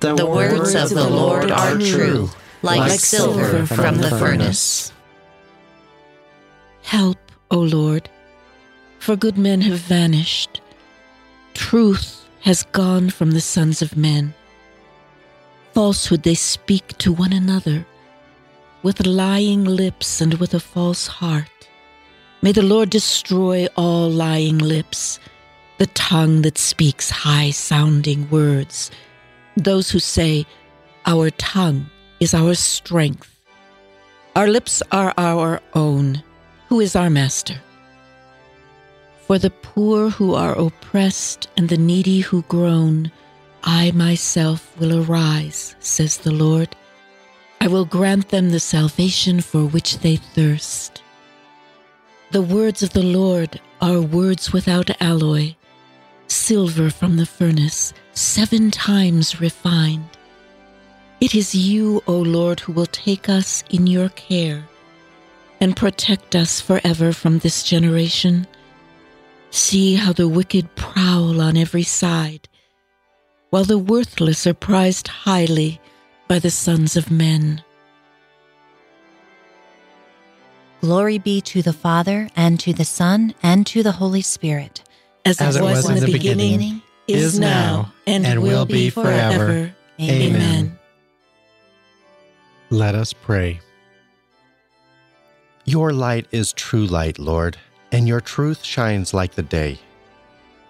The, 0.00 0.14
the 0.14 0.26
words 0.26 0.74
of 0.74 0.90
the 0.90 1.08
Lord 1.08 1.50
are 1.50 1.78
true, 1.78 2.28
like 2.62 3.00
silver 3.00 3.66
from 3.66 3.98
the 3.98 4.10
furnace. 4.10 4.92
Help, 6.82 7.18
O 7.50 7.58
Lord, 7.58 8.10
for 8.98 9.16
good 9.16 9.38
men 9.38 9.60
have 9.62 9.78
vanished. 9.78 10.60
Truth 11.54 12.28
has 12.40 12.64
gone 12.72 13.10
from 13.10 13.30
the 13.30 13.40
sons 13.40 13.80
of 13.80 13.96
men. 13.96 14.34
Falsehood 15.74 16.22
they 16.22 16.34
speak 16.34 16.98
to 16.98 17.12
one 17.12 17.32
another, 17.32 17.86
with 18.82 19.06
lying 19.06 19.64
lips 19.64 20.20
and 20.20 20.34
with 20.34 20.52
a 20.52 20.60
false 20.60 21.06
heart. 21.06 21.48
May 22.42 22.52
the 22.52 22.62
Lord 22.62 22.90
destroy 22.90 23.68
all 23.76 24.10
lying 24.10 24.58
lips, 24.58 25.18
the 25.78 25.86
tongue 25.86 26.42
that 26.42 26.58
speaks 26.58 27.08
high 27.08 27.50
sounding 27.50 28.28
words, 28.28 28.90
those 29.56 29.90
who 29.90 29.98
say, 29.98 30.44
Our 31.06 31.30
tongue 31.30 31.86
is 32.20 32.34
our 32.34 32.54
strength. 32.54 33.30
Our 34.36 34.48
lips 34.48 34.82
are 34.92 35.14
our 35.16 35.60
own. 35.72 36.22
Who 36.68 36.80
is 36.80 36.94
our 36.96 37.10
master? 37.10 37.60
For 39.26 39.38
the 39.38 39.50
poor 39.50 40.10
who 40.10 40.34
are 40.34 40.58
oppressed 40.58 41.48
and 41.56 41.68
the 41.68 41.78
needy 41.78 42.20
who 42.20 42.42
groan, 42.42 43.10
I 43.64 43.92
myself 43.92 44.76
will 44.78 45.04
arise, 45.04 45.76
says 45.78 46.16
the 46.16 46.32
Lord. 46.32 46.74
I 47.60 47.68
will 47.68 47.84
grant 47.84 48.30
them 48.30 48.50
the 48.50 48.58
salvation 48.58 49.40
for 49.40 49.64
which 49.64 49.98
they 49.98 50.16
thirst. 50.16 51.02
The 52.32 52.42
words 52.42 52.82
of 52.82 52.92
the 52.92 53.04
Lord 53.04 53.60
are 53.80 54.00
words 54.00 54.52
without 54.52 54.90
alloy, 55.00 55.54
silver 56.26 56.90
from 56.90 57.16
the 57.16 57.26
furnace, 57.26 57.92
seven 58.14 58.70
times 58.70 59.40
refined. 59.40 60.08
It 61.20 61.36
is 61.36 61.54
you, 61.54 62.02
O 62.08 62.18
Lord, 62.18 62.58
who 62.58 62.72
will 62.72 62.86
take 62.86 63.28
us 63.28 63.62
in 63.70 63.86
your 63.86 64.08
care 64.08 64.64
and 65.60 65.76
protect 65.76 66.34
us 66.34 66.60
forever 66.60 67.12
from 67.12 67.38
this 67.38 67.62
generation. 67.62 68.48
See 69.50 69.94
how 69.94 70.12
the 70.12 70.26
wicked 70.26 70.74
prowl 70.74 71.40
on 71.40 71.56
every 71.56 71.84
side 71.84 72.48
while 73.52 73.64
the 73.64 73.76
worthless 73.76 74.46
are 74.46 74.54
prized 74.54 75.08
highly 75.08 75.78
by 76.26 76.38
the 76.38 76.50
sons 76.50 76.96
of 76.96 77.10
men. 77.10 77.62
Glory 80.80 81.18
be 81.18 81.42
to 81.42 81.60
the 81.60 81.74
Father, 81.74 82.30
and 82.34 82.58
to 82.58 82.72
the 82.72 82.86
Son, 82.86 83.34
and 83.42 83.66
to 83.66 83.82
the 83.82 83.92
Holy 83.92 84.22
Spirit. 84.22 84.82
As, 85.26 85.38
As 85.38 85.56
it 85.56 85.62
was, 85.62 85.86
was 85.86 85.90
in 85.90 86.00
the 86.00 86.10
beginning, 86.10 86.58
beginning 86.58 86.82
is 87.06 87.38
now, 87.38 87.92
and, 88.06 88.24
and 88.24 88.42
will 88.42 88.64
be 88.64 88.88
forever. 88.88 89.46
forever. 89.46 89.74
Amen. 90.00 90.34
Amen. 90.34 90.78
Let 92.70 92.94
us 92.94 93.12
pray. 93.12 93.60
Your 95.66 95.92
light 95.92 96.26
is 96.32 96.54
true 96.54 96.86
light, 96.86 97.18
Lord, 97.18 97.58
and 97.92 98.08
your 98.08 98.22
truth 98.22 98.64
shines 98.64 99.12
like 99.12 99.34
the 99.34 99.42
day. 99.42 99.78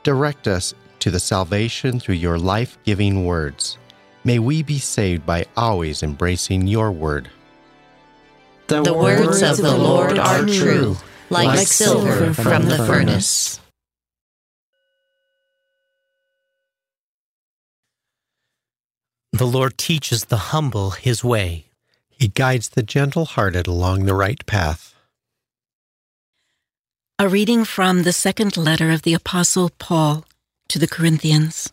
Direct 0.03 0.49
us 0.49 0.75
to 1.03 1.11
the 1.11 1.19
salvation 1.19 1.99
through 1.99 2.15
your 2.15 2.38
life 2.38 2.79
giving 2.85 3.25
words. 3.25 3.77
May 4.23 4.38
we 4.38 4.62
be 4.62 4.79
saved 4.79 5.27
by 5.27 5.47
always 5.57 6.05
embracing 6.05 6.69
your 6.69 6.93
word. 6.93 7.29
The, 8.69 8.83
the 8.83 8.95
words 8.95 9.43
of 9.43 9.57
the 9.57 9.77
Lord 9.77 10.17
are 10.17 10.47
true, 10.47 10.97
like, 11.29 11.49
like 11.49 11.67
silver 11.67 12.33
from 12.33 12.67
the 12.67 12.79
furnace. 12.79 13.59
The 19.33 19.47
Lord 19.47 19.77
teaches 19.77 20.27
the 20.27 20.53
humble 20.55 20.91
his 20.91 21.25
way. 21.25 21.65
He 22.11 22.29
guides 22.29 22.69
the 22.69 22.85
gentle 22.85 23.25
hearted 23.25 23.67
along 23.67 24.05
the 24.05 24.15
right 24.15 24.47
path. 24.47 24.95
A 27.19 27.29
reading 27.29 27.65
from 27.65 28.05
the 28.05 28.12
second 28.12 28.57
letter 28.57 28.93
of 28.93 29.03
the 29.03 29.15
Apostle 29.15 29.71
Paul 29.81 30.25
to 30.68 30.79
the 30.79 30.88
Corinthians. 30.88 31.72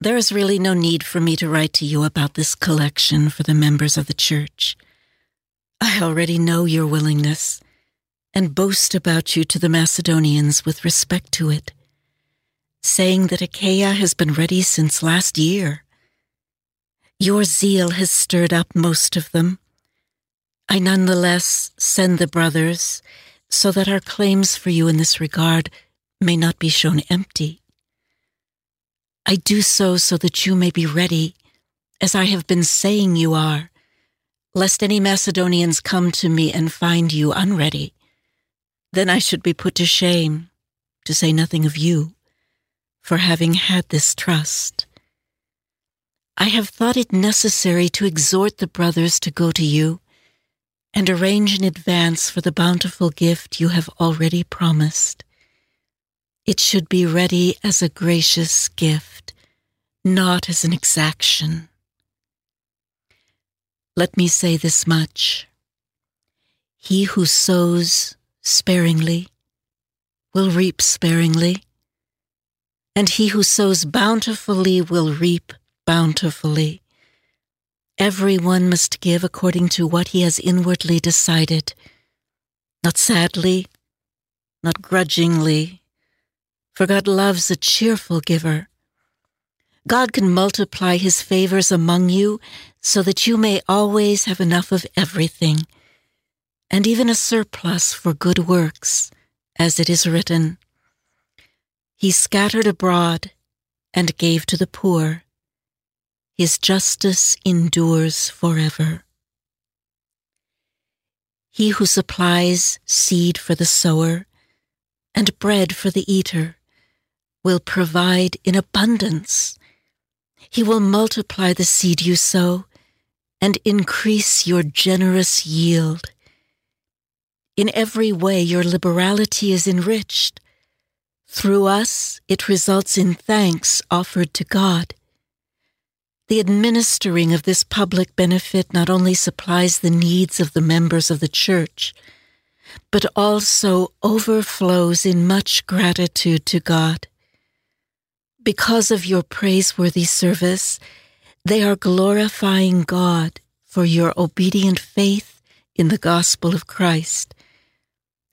There 0.00 0.16
is 0.16 0.30
really 0.30 0.60
no 0.60 0.74
need 0.74 1.02
for 1.02 1.20
me 1.20 1.34
to 1.36 1.48
write 1.48 1.72
to 1.74 1.84
you 1.84 2.04
about 2.04 2.34
this 2.34 2.54
collection 2.54 3.30
for 3.30 3.42
the 3.42 3.54
members 3.54 3.96
of 3.98 4.06
the 4.06 4.14
church. 4.14 4.76
I 5.80 6.00
already 6.00 6.38
know 6.38 6.66
your 6.66 6.86
willingness 6.86 7.60
and 8.32 8.54
boast 8.54 8.94
about 8.94 9.34
you 9.34 9.42
to 9.42 9.58
the 9.58 9.68
Macedonians 9.68 10.64
with 10.64 10.84
respect 10.84 11.32
to 11.32 11.50
it, 11.50 11.72
saying 12.82 13.26
that 13.28 13.42
Achaia 13.42 13.92
has 13.92 14.14
been 14.14 14.32
ready 14.32 14.62
since 14.62 15.02
last 15.02 15.36
year. 15.36 15.82
Your 17.18 17.42
zeal 17.42 17.90
has 17.90 18.10
stirred 18.10 18.52
up 18.52 18.76
most 18.76 19.16
of 19.16 19.32
them. 19.32 19.58
I 20.68 20.78
nonetheless 20.78 21.72
send 21.76 22.18
the 22.18 22.28
brothers 22.28 23.02
so 23.48 23.72
that 23.72 23.88
our 23.88 24.00
claims 24.00 24.56
for 24.56 24.70
you 24.70 24.86
in 24.86 24.98
this 24.98 25.18
regard 25.18 25.70
may 26.20 26.36
not 26.36 26.58
be 26.58 26.68
shown 26.68 27.00
empty. 27.08 27.62
I 29.24 29.36
do 29.36 29.62
so 29.62 29.96
so 29.96 30.16
that 30.18 30.46
you 30.46 30.56
may 30.56 30.70
be 30.70 30.86
ready, 30.86 31.34
as 32.00 32.14
I 32.14 32.24
have 32.24 32.46
been 32.46 32.64
saying 32.64 33.16
you 33.16 33.34
are, 33.34 33.70
lest 34.54 34.82
any 34.82 35.00
Macedonians 35.00 35.80
come 35.80 36.10
to 36.12 36.28
me 36.28 36.52
and 36.52 36.72
find 36.72 37.12
you 37.12 37.32
unready. 37.32 37.94
Then 38.92 39.08
I 39.08 39.18
should 39.18 39.42
be 39.42 39.52
put 39.52 39.74
to 39.76 39.84
shame, 39.84 40.50
to 41.04 41.14
say 41.14 41.32
nothing 41.32 41.66
of 41.66 41.76
you, 41.76 42.14
for 43.02 43.18
having 43.18 43.54
had 43.54 43.88
this 43.88 44.14
trust. 44.14 44.86
I 46.36 46.44
have 46.44 46.68
thought 46.68 46.96
it 46.96 47.12
necessary 47.12 47.88
to 47.90 48.06
exhort 48.06 48.58
the 48.58 48.66
brothers 48.66 49.20
to 49.20 49.30
go 49.30 49.52
to 49.52 49.64
you 49.64 50.00
and 50.94 51.10
arrange 51.10 51.58
in 51.58 51.64
advance 51.64 52.30
for 52.30 52.40
the 52.40 52.52
bountiful 52.52 53.10
gift 53.10 53.60
you 53.60 53.68
have 53.68 53.90
already 54.00 54.42
promised. 54.42 55.24
It 56.48 56.60
should 56.60 56.88
be 56.88 57.04
ready 57.04 57.58
as 57.62 57.82
a 57.82 57.90
gracious 57.90 58.70
gift, 58.70 59.34
not 60.02 60.48
as 60.48 60.64
an 60.64 60.72
exaction. 60.72 61.68
Let 63.94 64.16
me 64.16 64.28
say 64.28 64.56
this 64.56 64.86
much. 64.86 65.46
He 66.78 67.04
who 67.04 67.26
sows 67.26 68.16
sparingly 68.40 69.28
will 70.32 70.50
reap 70.50 70.80
sparingly, 70.80 71.64
and 72.96 73.10
he 73.10 73.28
who 73.28 73.42
sows 73.42 73.84
bountifully 73.84 74.80
will 74.80 75.12
reap 75.12 75.52
bountifully. 75.84 76.80
Everyone 77.98 78.70
must 78.70 79.00
give 79.00 79.22
according 79.22 79.68
to 79.76 79.86
what 79.86 80.08
he 80.08 80.22
has 80.22 80.38
inwardly 80.38 80.98
decided, 80.98 81.74
not 82.82 82.96
sadly, 82.96 83.66
not 84.62 84.80
grudgingly, 84.80 85.77
for 86.78 86.86
God 86.86 87.08
loves 87.08 87.50
a 87.50 87.56
cheerful 87.56 88.20
giver. 88.20 88.68
God 89.88 90.12
can 90.12 90.30
multiply 90.30 90.96
his 90.96 91.20
favors 91.20 91.72
among 91.72 92.08
you 92.08 92.38
so 92.80 93.02
that 93.02 93.26
you 93.26 93.36
may 93.36 93.60
always 93.66 94.26
have 94.26 94.38
enough 94.38 94.70
of 94.70 94.86
everything, 94.96 95.66
and 96.70 96.86
even 96.86 97.08
a 97.08 97.16
surplus 97.16 97.92
for 97.92 98.14
good 98.14 98.46
works, 98.46 99.10
as 99.58 99.80
it 99.80 99.90
is 99.90 100.06
written. 100.06 100.56
He 101.96 102.12
scattered 102.12 102.68
abroad 102.68 103.32
and 103.92 104.16
gave 104.16 104.46
to 104.46 104.56
the 104.56 104.68
poor. 104.68 105.24
His 106.32 106.58
justice 106.58 107.36
endures 107.44 108.30
forever. 108.30 109.02
He 111.50 111.70
who 111.70 111.86
supplies 111.86 112.78
seed 112.84 113.36
for 113.36 113.56
the 113.56 113.66
sower 113.66 114.26
and 115.12 115.36
bread 115.40 115.74
for 115.74 115.90
the 115.90 116.06
eater 116.06 116.54
will 117.44 117.60
provide 117.60 118.36
in 118.44 118.54
abundance. 118.54 119.58
He 120.50 120.62
will 120.62 120.80
multiply 120.80 121.52
the 121.52 121.64
seed 121.64 122.02
you 122.02 122.16
sow 122.16 122.64
and 123.40 123.58
increase 123.64 124.46
your 124.46 124.62
generous 124.62 125.46
yield. 125.46 126.12
In 127.56 127.70
every 127.74 128.12
way, 128.12 128.40
your 128.40 128.64
liberality 128.64 129.52
is 129.52 129.66
enriched. 129.66 130.40
Through 131.26 131.66
us, 131.66 132.20
it 132.28 132.48
results 132.48 132.96
in 132.96 133.14
thanks 133.14 133.82
offered 133.90 134.32
to 134.34 134.44
God. 134.44 134.94
The 136.28 136.40
administering 136.40 137.32
of 137.32 137.44
this 137.44 137.62
public 137.62 138.14
benefit 138.14 138.72
not 138.72 138.90
only 138.90 139.14
supplies 139.14 139.78
the 139.78 139.90
needs 139.90 140.40
of 140.40 140.52
the 140.52 140.60
members 140.60 141.10
of 141.10 141.20
the 141.20 141.28
church, 141.28 141.94
but 142.90 143.06
also 143.16 143.92
overflows 144.02 145.06
in 145.06 145.26
much 145.26 145.66
gratitude 145.66 146.44
to 146.46 146.60
God. 146.60 147.08
Because 148.42 148.90
of 148.90 149.04
your 149.04 149.22
praiseworthy 149.22 150.04
service, 150.04 150.78
they 151.44 151.62
are 151.62 151.76
glorifying 151.76 152.82
God 152.82 153.40
for 153.64 153.84
your 153.84 154.12
obedient 154.16 154.78
faith 154.78 155.40
in 155.74 155.88
the 155.88 155.98
gospel 155.98 156.54
of 156.54 156.66
Christ 156.66 157.34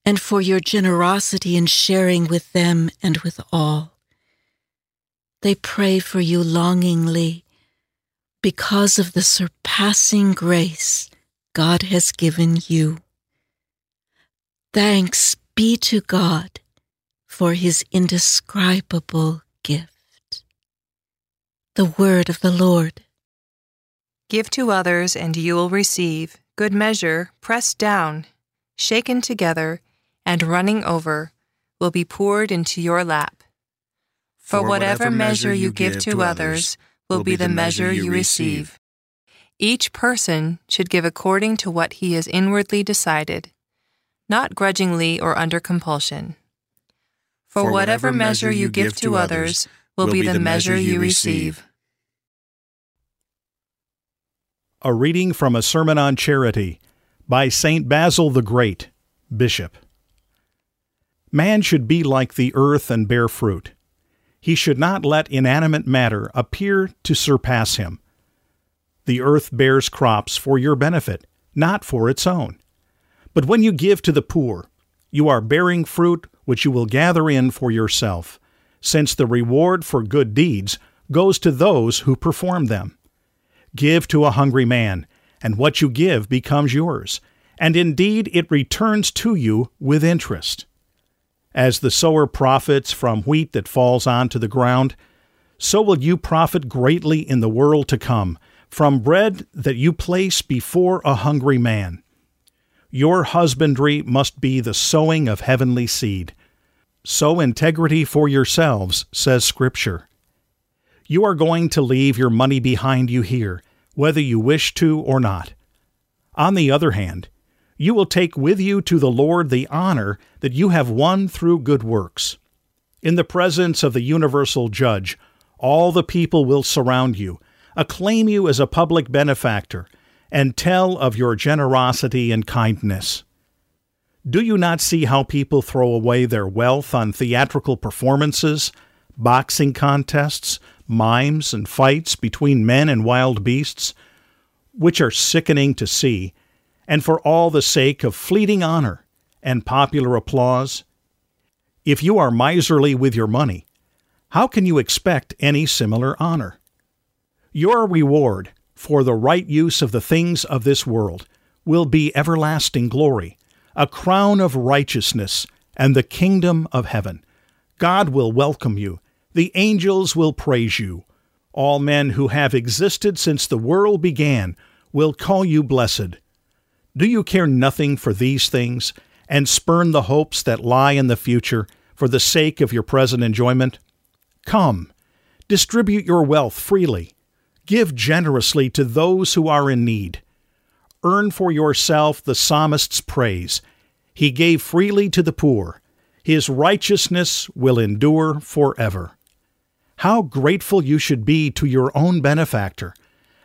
and 0.05 0.19
for 0.19 0.39
your 0.39 0.59
generosity 0.59 1.57
in 1.57 1.65
sharing 1.65 2.25
with 2.25 2.51
them 2.53 2.89
and 3.01 3.17
with 3.17 3.39
all. 3.51 3.93
They 5.41 5.55
pray 5.55 5.99
for 5.99 6.19
you 6.19 6.41
longingly 6.43 7.43
because 8.41 8.99
of 8.99 9.13
the 9.13 9.23
surpassing 9.23 10.33
grace 10.33 11.09
God 11.53 11.83
has 11.83 12.11
given 12.11 12.57
you. 12.67 12.99
Thanks 14.73 15.35
be 15.55 15.77
to 15.77 16.01
God 16.01 16.59
for 17.25 17.53
his 17.53 17.83
indescribable 17.91 19.41
gift. 19.63 19.94
The 21.75 21.93
word 21.97 22.29
of 22.29 22.39
the 22.39 22.51
Lord. 22.53 23.01
Give 24.29 24.49
to 24.51 24.71
others, 24.71 25.13
and 25.13 25.35
you 25.35 25.55
will 25.55 25.69
receive 25.69 26.37
good 26.55 26.71
measure, 26.71 27.31
pressed 27.41 27.77
down, 27.77 28.27
shaken 28.77 29.19
together, 29.19 29.81
and 30.25 30.41
running 30.41 30.85
over, 30.85 31.33
will 31.81 31.91
be 31.91 32.05
poured 32.05 32.49
into 32.49 32.81
your 32.81 33.03
lap. 33.03 33.43
For, 34.37 34.59
For 34.59 34.69
whatever, 34.69 35.03
whatever 35.03 35.11
measure 35.17 35.53
you 35.53 35.69
give 35.73 35.99
to 36.03 36.23
others 36.23 36.77
will 37.09 37.25
be 37.25 37.35
the 37.35 37.49
measure 37.49 37.91
you 37.91 38.09
receive. 38.09 38.79
Each 39.59 39.91
person 39.91 40.59
should 40.69 40.89
give 40.89 41.03
according 41.03 41.57
to 41.57 41.69
what 41.69 41.99
he 41.99 42.13
has 42.13 42.25
inwardly 42.29 42.83
decided, 42.83 43.51
not 44.29 44.55
grudgingly 44.55 45.19
or 45.19 45.37
under 45.37 45.59
compulsion. 45.59 46.37
For 47.49 47.69
whatever 47.69 48.13
measure 48.13 48.49
you 48.49 48.69
give 48.69 48.95
to 48.97 49.17
others 49.17 49.67
will 49.97 50.11
be 50.11 50.21
the 50.21 50.39
measure 50.39 50.75
you 50.75 50.99
receive. 50.99 51.63
A 54.81 54.93
reading 54.93 55.33
from 55.33 55.55
a 55.55 55.61
sermon 55.61 55.97
on 55.97 56.15
charity 56.15 56.79
by 57.27 57.49
St. 57.49 57.87
Basil 57.87 58.29
the 58.29 58.41
Great, 58.41 58.89
Bishop. 59.35 59.77
Man 61.31 61.61
should 61.61 61.87
be 61.87 62.03
like 62.03 62.35
the 62.35 62.51
earth 62.55 62.91
and 62.91 63.07
bear 63.07 63.27
fruit. 63.27 63.71
He 64.39 64.53
should 64.53 64.77
not 64.77 65.05
let 65.05 65.31
inanimate 65.31 65.87
matter 65.87 66.29
appear 66.35 66.91
to 67.03 67.15
surpass 67.15 67.77
him. 67.77 67.99
The 69.05 69.21
earth 69.21 69.49
bears 69.51 69.89
crops 69.89 70.37
for 70.37 70.57
your 70.57 70.75
benefit, 70.75 71.25
not 71.55 71.83
for 71.83 72.09
its 72.09 72.27
own. 72.27 72.59
But 73.33 73.45
when 73.45 73.63
you 73.63 73.71
give 73.71 74.01
to 74.03 74.11
the 74.11 74.21
poor, 74.21 74.69
you 75.09 75.27
are 75.29 75.41
bearing 75.41 75.83
fruit 75.83 76.27
which 76.43 76.63
you 76.63 76.69
will 76.69 76.85
gather 76.85 77.29
in 77.29 77.49
for 77.49 77.71
yourself, 77.71 78.39
since 78.85 79.15
the 79.15 79.25
reward 79.25 79.83
for 79.83 80.03
good 80.03 80.33
deeds 80.33 80.77
goes 81.11 81.39
to 81.39 81.51
those 81.51 81.99
who 81.99 82.15
perform 82.15 82.65
them. 82.65 82.97
Give 83.75 84.07
to 84.09 84.25
a 84.25 84.31
hungry 84.31 84.65
man, 84.65 85.07
and 85.41 85.57
what 85.57 85.81
you 85.81 85.89
give 85.89 86.29
becomes 86.29 86.73
yours, 86.73 87.19
and 87.57 87.75
indeed 87.75 88.29
it 88.33 88.49
returns 88.51 89.11
to 89.11 89.35
you 89.35 89.71
with 89.79 90.03
interest. 90.03 90.65
As 91.53 91.79
the 91.79 91.91
sower 91.91 92.27
profits 92.27 92.91
from 92.91 93.23
wheat 93.23 93.53
that 93.53 93.67
falls 93.67 94.05
onto 94.05 94.37
the 94.39 94.47
ground, 94.47 94.95
so 95.57 95.81
will 95.81 95.99
you 95.99 96.17
profit 96.17 96.67
greatly 96.67 97.19
in 97.19 97.39
the 97.39 97.49
world 97.49 97.87
to 97.87 97.97
come 97.97 98.37
from 98.69 98.99
bread 98.99 99.47
that 99.53 99.77
you 99.77 99.93
place 99.93 100.41
before 100.41 101.01
a 101.05 101.15
hungry 101.15 101.57
man. 101.57 102.03
Your 102.91 103.23
husbandry 103.23 104.01
must 104.01 104.41
be 104.41 104.59
the 104.59 104.73
sowing 104.73 105.27
of 105.27 105.41
heavenly 105.41 105.87
seed. 105.87 106.33
Sow 107.07 107.39
integrity 107.39 108.03
for 108.03 108.27
yourselves, 108.27 109.05
says 109.11 109.45
Scripture. 109.45 110.09
You 111.05 111.23
are 111.23 111.35
going 111.35 111.69
to 111.69 111.81
leave 111.83 112.17
your 112.17 112.31
money 112.31 112.59
behind 112.59 113.11
you 113.11 113.21
here, 113.21 113.61
whether 113.93 114.19
you 114.19 114.39
wish 114.39 114.73
to 114.73 114.99
or 114.99 115.19
not. 115.19 115.53
On 116.33 116.55
the 116.55 116.71
other 116.71 116.91
hand, 116.91 117.29
you 117.77 117.93
will 117.93 118.07
take 118.07 118.35
with 118.35 118.59
you 118.59 118.81
to 118.81 118.97
the 118.97 119.11
Lord 119.11 119.51
the 119.51 119.67
honor 119.67 120.17
that 120.39 120.53
you 120.53 120.69
have 120.69 120.89
won 120.89 121.27
through 121.27 121.59
good 121.59 121.83
works. 121.83 122.39
In 123.03 123.13
the 123.13 123.23
presence 123.23 123.83
of 123.83 123.93
the 123.93 124.01
universal 124.01 124.67
judge, 124.67 125.15
all 125.59 125.91
the 125.91 126.03
people 126.03 126.43
will 126.43 126.63
surround 126.63 127.19
you, 127.19 127.39
acclaim 127.75 128.27
you 128.27 128.49
as 128.49 128.59
a 128.59 128.65
public 128.65 129.11
benefactor, 129.11 129.85
and 130.31 130.57
tell 130.57 130.97
of 130.97 131.15
your 131.15 131.35
generosity 131.35 132.31
and 132.31 132.47
kindness. 132.47 133.24
Do 134.27 134.41
you 134.41 134.57
not 134.57 134.81
see 134.81 135.05
how 135.05 135.21
people 135.21 135.61
throw 135.61 135.93
away 135.93 136.25
their 136.25 136.47
wealth 136.47 136.95
on 136.95 137.13
theatrical 137.13 137.77
performances, 137.77 138.71
boxing 139.15 139.71
contests, 139.71 140.59
mimes, 140.87 141.53
and 141.53 141.69
fights 141.69 142.15
between 142.15 142.65
men 142.65 142.89
and 142.89 143.05
wild 143.05 143.43
beasts, 143.43 143.93
which 144.73 144.99
are 144.99 145.11
sickening 145.11 145.75
to 145.75 145.85
see, 145.85 146.33
and 146.87 147.05
for 147.05 147.21
all 147.21 147.51
the 147.51 147.61
sake 147.61 148.03
of 148.03 148.15
fleeting 148.15 148.63
honor 148.63 149.05
and 149.43 149.63
popular 149.63 150.15
applause? 150.15 150.83
If 151.85 152.01
you 152.01 152.17
are 152.17 152.31
miserly 152.31 152.95
with 152.95 153.13
your 153.13 153.27
money, 153.27 153.67
how 154.29 154.47
can 154.47 154.65
you 154.65 154.79
expect 154.79 155.35
any 155.39 155.67
similar 155.67 156.15
honor? 156.19 156.59
Your 157.51 157.85
reward 157.85 158.53
for 158.73 159.03
the 159.03 159.13
right 159.13 159.45
use 159.45 159.83
of 159.83 159.91
the 159.91 160.01
things 160.01 160.45
of 160.45 160.63
this 160.63 160.87
world 160.87 161.27
will 161.63 161.85
be 161.85 162.15
everlasting 162.17 162.89
glory, 162.89 163.37
a 163.75 163.87
crown 163.87 164.39
of 164.39 164.55
righteousness, 164.55 165.45
and 165.77 165.95
the 165.95 166.03
kingdom 166.03 166.67
of 166.71 166.85
heaven. 166.85 167.23
God 167.77 168.09
will 168.09 168.31
welcome 168.31 168.77
you 168.77 168.99
the 169.35 169.51
angels 169.53 170.15
will 170.15 170.31
praise 170.31 170.79
you. 170.79 171.03
All 171.51 171.77
men 171.77 172.11
who 172.11 172.29
have 172.29 172.55
existed 172.55 173.19
since 173.19 173.45
the 173.45 173.57
world 173.57 174.01
began 174.01 174.55
will 174.93 175.13
call 175.13 175.43
you 175.43 175.61
blessed. 175.61 176.19
Do 176.95 177.05
you 177.05 177.21
care 177.21 177.45
nothing 177.45 177.97
for 177.97 178.13
these 178.13 178.47
things 178.47 178.93
and 179.27 179.49
spurn 179.49 179.91
the 179.91 180.03
hopes 180.03 180.41
that 180.43 180.61
lie 180.61 180.93
in 180.93 181.07
the 181.07 181.17
future 181.17 181.67
for 181.93 182.07
the 182.07 182.19
sake 182.19 182.61
of 182.61 182.71
your 182.71 182.81
present 182.81 183.23
enjoyment? 183.23 183.77
Come, 184.45 184.93
distribute 185.49 186.05
your 186.05 186.23
wealth 186.23 186.57
freely. 186.57 187.11
Give 187.65 187.93
generously 187.93 188.69
to 188.69 188.85
those 188.85 189.33
who 189.33 189.49
are 189.49 189.69
in 189.69 189.83
need. 189.83 190.21
Earn 191.05 191.31
for 191.31 191.51
yourself 191.51 192.21
the 192.21 192.35
psalmist's 192.35 192.99
praise. 192.99 193.61
He 194.13 194.31
gave 194.31 194.61
freely 194.61 195.09
to 195.11 195.23
the 195.23 195.31
poor. 195.31 195.79
His 196.23 196.49
righteousness 196.49 197.47
will 197.51 197.79
endure 197.79 198.41
forever 198.41 199.15
how 199.97 200.21
grateful 200.21 200.83
you 200.83 200.97
should 200.97 201.23
be 201.25 201.49
to 201.51 201.65
your 201.65 201.91
own 201.95 202.21
benefactor, 202.21 202.93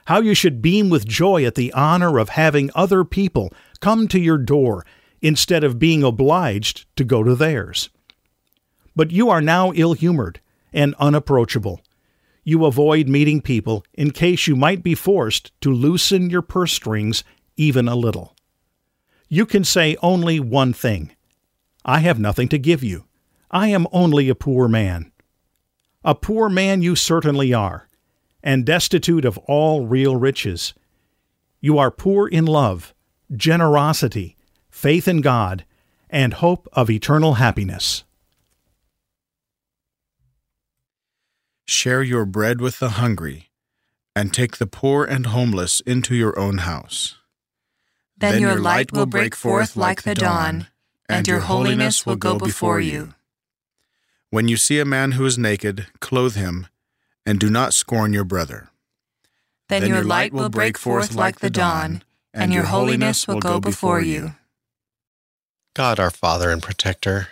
how 0.06 0.20
you 0.20 0.34
should 0.34 0.62
beam 0.62 0.88
with 0.88 1.06
joy 1.06 1.44
at 1.44 1.54
the 1.54 1.72
honor 1.72 2.18
of 2.18 2.30
having 2.30 2.70
other 2.74 3.04
people 3.04 3.52
come 3.80 4.08
to 4.08 4.18
your 4.18 4.38
door 4.38 4.84
instead 5.22 5.62
of 5.62 5.78
being 5.78 6.02
obliged 6.02 6.86
to 6.96 7.04
go 7.04 7.22
to 7.22 7.34
theirs. 7.34 7.90
But 8.96 9.10
you 9.10 9.30
are 9.30 9.40
now 9.40 9.72
ill 9.74 9.92
humored 9.92 10.40
and 10.72 10.94
unapproachable. 10.98 11.80
You 12.42 12.64
avoid 12.64 13.06
meeting 13.08 13.40
people 13.40 13.84
in 13.94 14.10
case 14.10 14.46
you 14.46 14.56
might 14.56 14.82
be 14.82 14.94
forced 14.94 15.52
to 15.60 15.72
loosen 15.72 16.30
your 16.30 16.42
purse 16.42 16.72
strings 16.72 17.22
even 17.60 17.86
a 17.86 17.94
little. 17.94 18.34
You 19.28 19.44
can 19.44 19.64
say 19.64 19.94
only 20.02 20.40
one 20.40 20.72
thing 20.72 21.14
I 21.84 22.00
have 22.00 22.18
nothing 22.18 22.48
to 22.48 22.58
give 22.58 22.82
you. 22.82 23.04
I 23.50 23.68
am 23.68 23.86
only 23.92 24.30
a 24.30 24.34
poor 24.34 24.66
man. 24.66 25.12
A 26.02 26.14
poor 26.14 26.48
man 26.48 26.80
you 26.80 26.96
certainly 26.96 27.52
are, 27.52 27.88
and 28.42 28.64
destitute 28.64 29.26
of 29.26 29.36
all 29.46 29.86
real 29.86 30.16
riches. 30.16 30.72
You 31.60 31.76
are 31.76 31.90
poor 31.90 32.26
in 32.26 32.46
love, 32.46 32.94
generosity, 33.36 34.38
faith 34.70 35.06
in 35.06 35.20
God, 35.20 35.66
and 36.08 36.32
hope 36.34 36.66
of 36.72 36.88
eternal 36.88 37.34
happiness. 37.34 38.04
Share 41.66 42.02
your 42.02 42.24
bread 42.24 42.62
with 42.62 42.78
the 42.78 42.90
hungry, 42.90 43.50
and 44.16 44.32
take 44.32 44.56
the 44.56 44.66
poor 44.66 45.04
and 45.04 45.26
homeless 45.26 45.80
into 45.80 46.14
your 46.14 46.38
own 46.38 46.58
house. 46.58 47.19
Then, 48.20 48.32
then 48.32 48.42
your 48.42 48.60
light 48.60 48.92
will 48.92 49.06
break 49.06 49.34
forth 49.34 49.76
like 49.76 50.02
the 50.02 50.14
dawn, 50.14 50.66
and 51.08 51.26
your 51.26 51.40
holiness 51.40 52.04
will 52.04 52.16
go 52.16 52.38
before 52.38 52.78
you. 52.78 53.14
When 54.28 54.46
you 54.46 54.58
see 54.58 54.78
a 54.78 54.84
man 54.84 55.12
who 55.12 55.24
is 55.24 55.38
naked, 55.38 55.86
clothe 56.00 56.36
him, 56.36 56.66
and 57.24 57.40
do 57.40 57.48
not 57.48 57.72
scorn 57.74 58.12
your 58.12 58.24
brother. 58.24 58.68
Then 59.68 59.86
your 59.86 60.04
light 60.04 60.32
will 60.34 60.50
break 60.50 60.76
forth 60.76 61.14
like 61.14 61.40
the 61.40 61.48
dawn, 61.48 62.02
and 62.34 62.52
your 62.52 62.64
holiness 62.64 63.26
will 63.26 63.40
go 63.40 63.58
before 63.58 64.02
you. 64.02 64.34
God, 65.74 65.98
our 65.98 66.10
Father 66.10 66.50
and 66.50 66.62
Protector, 66.62 67.28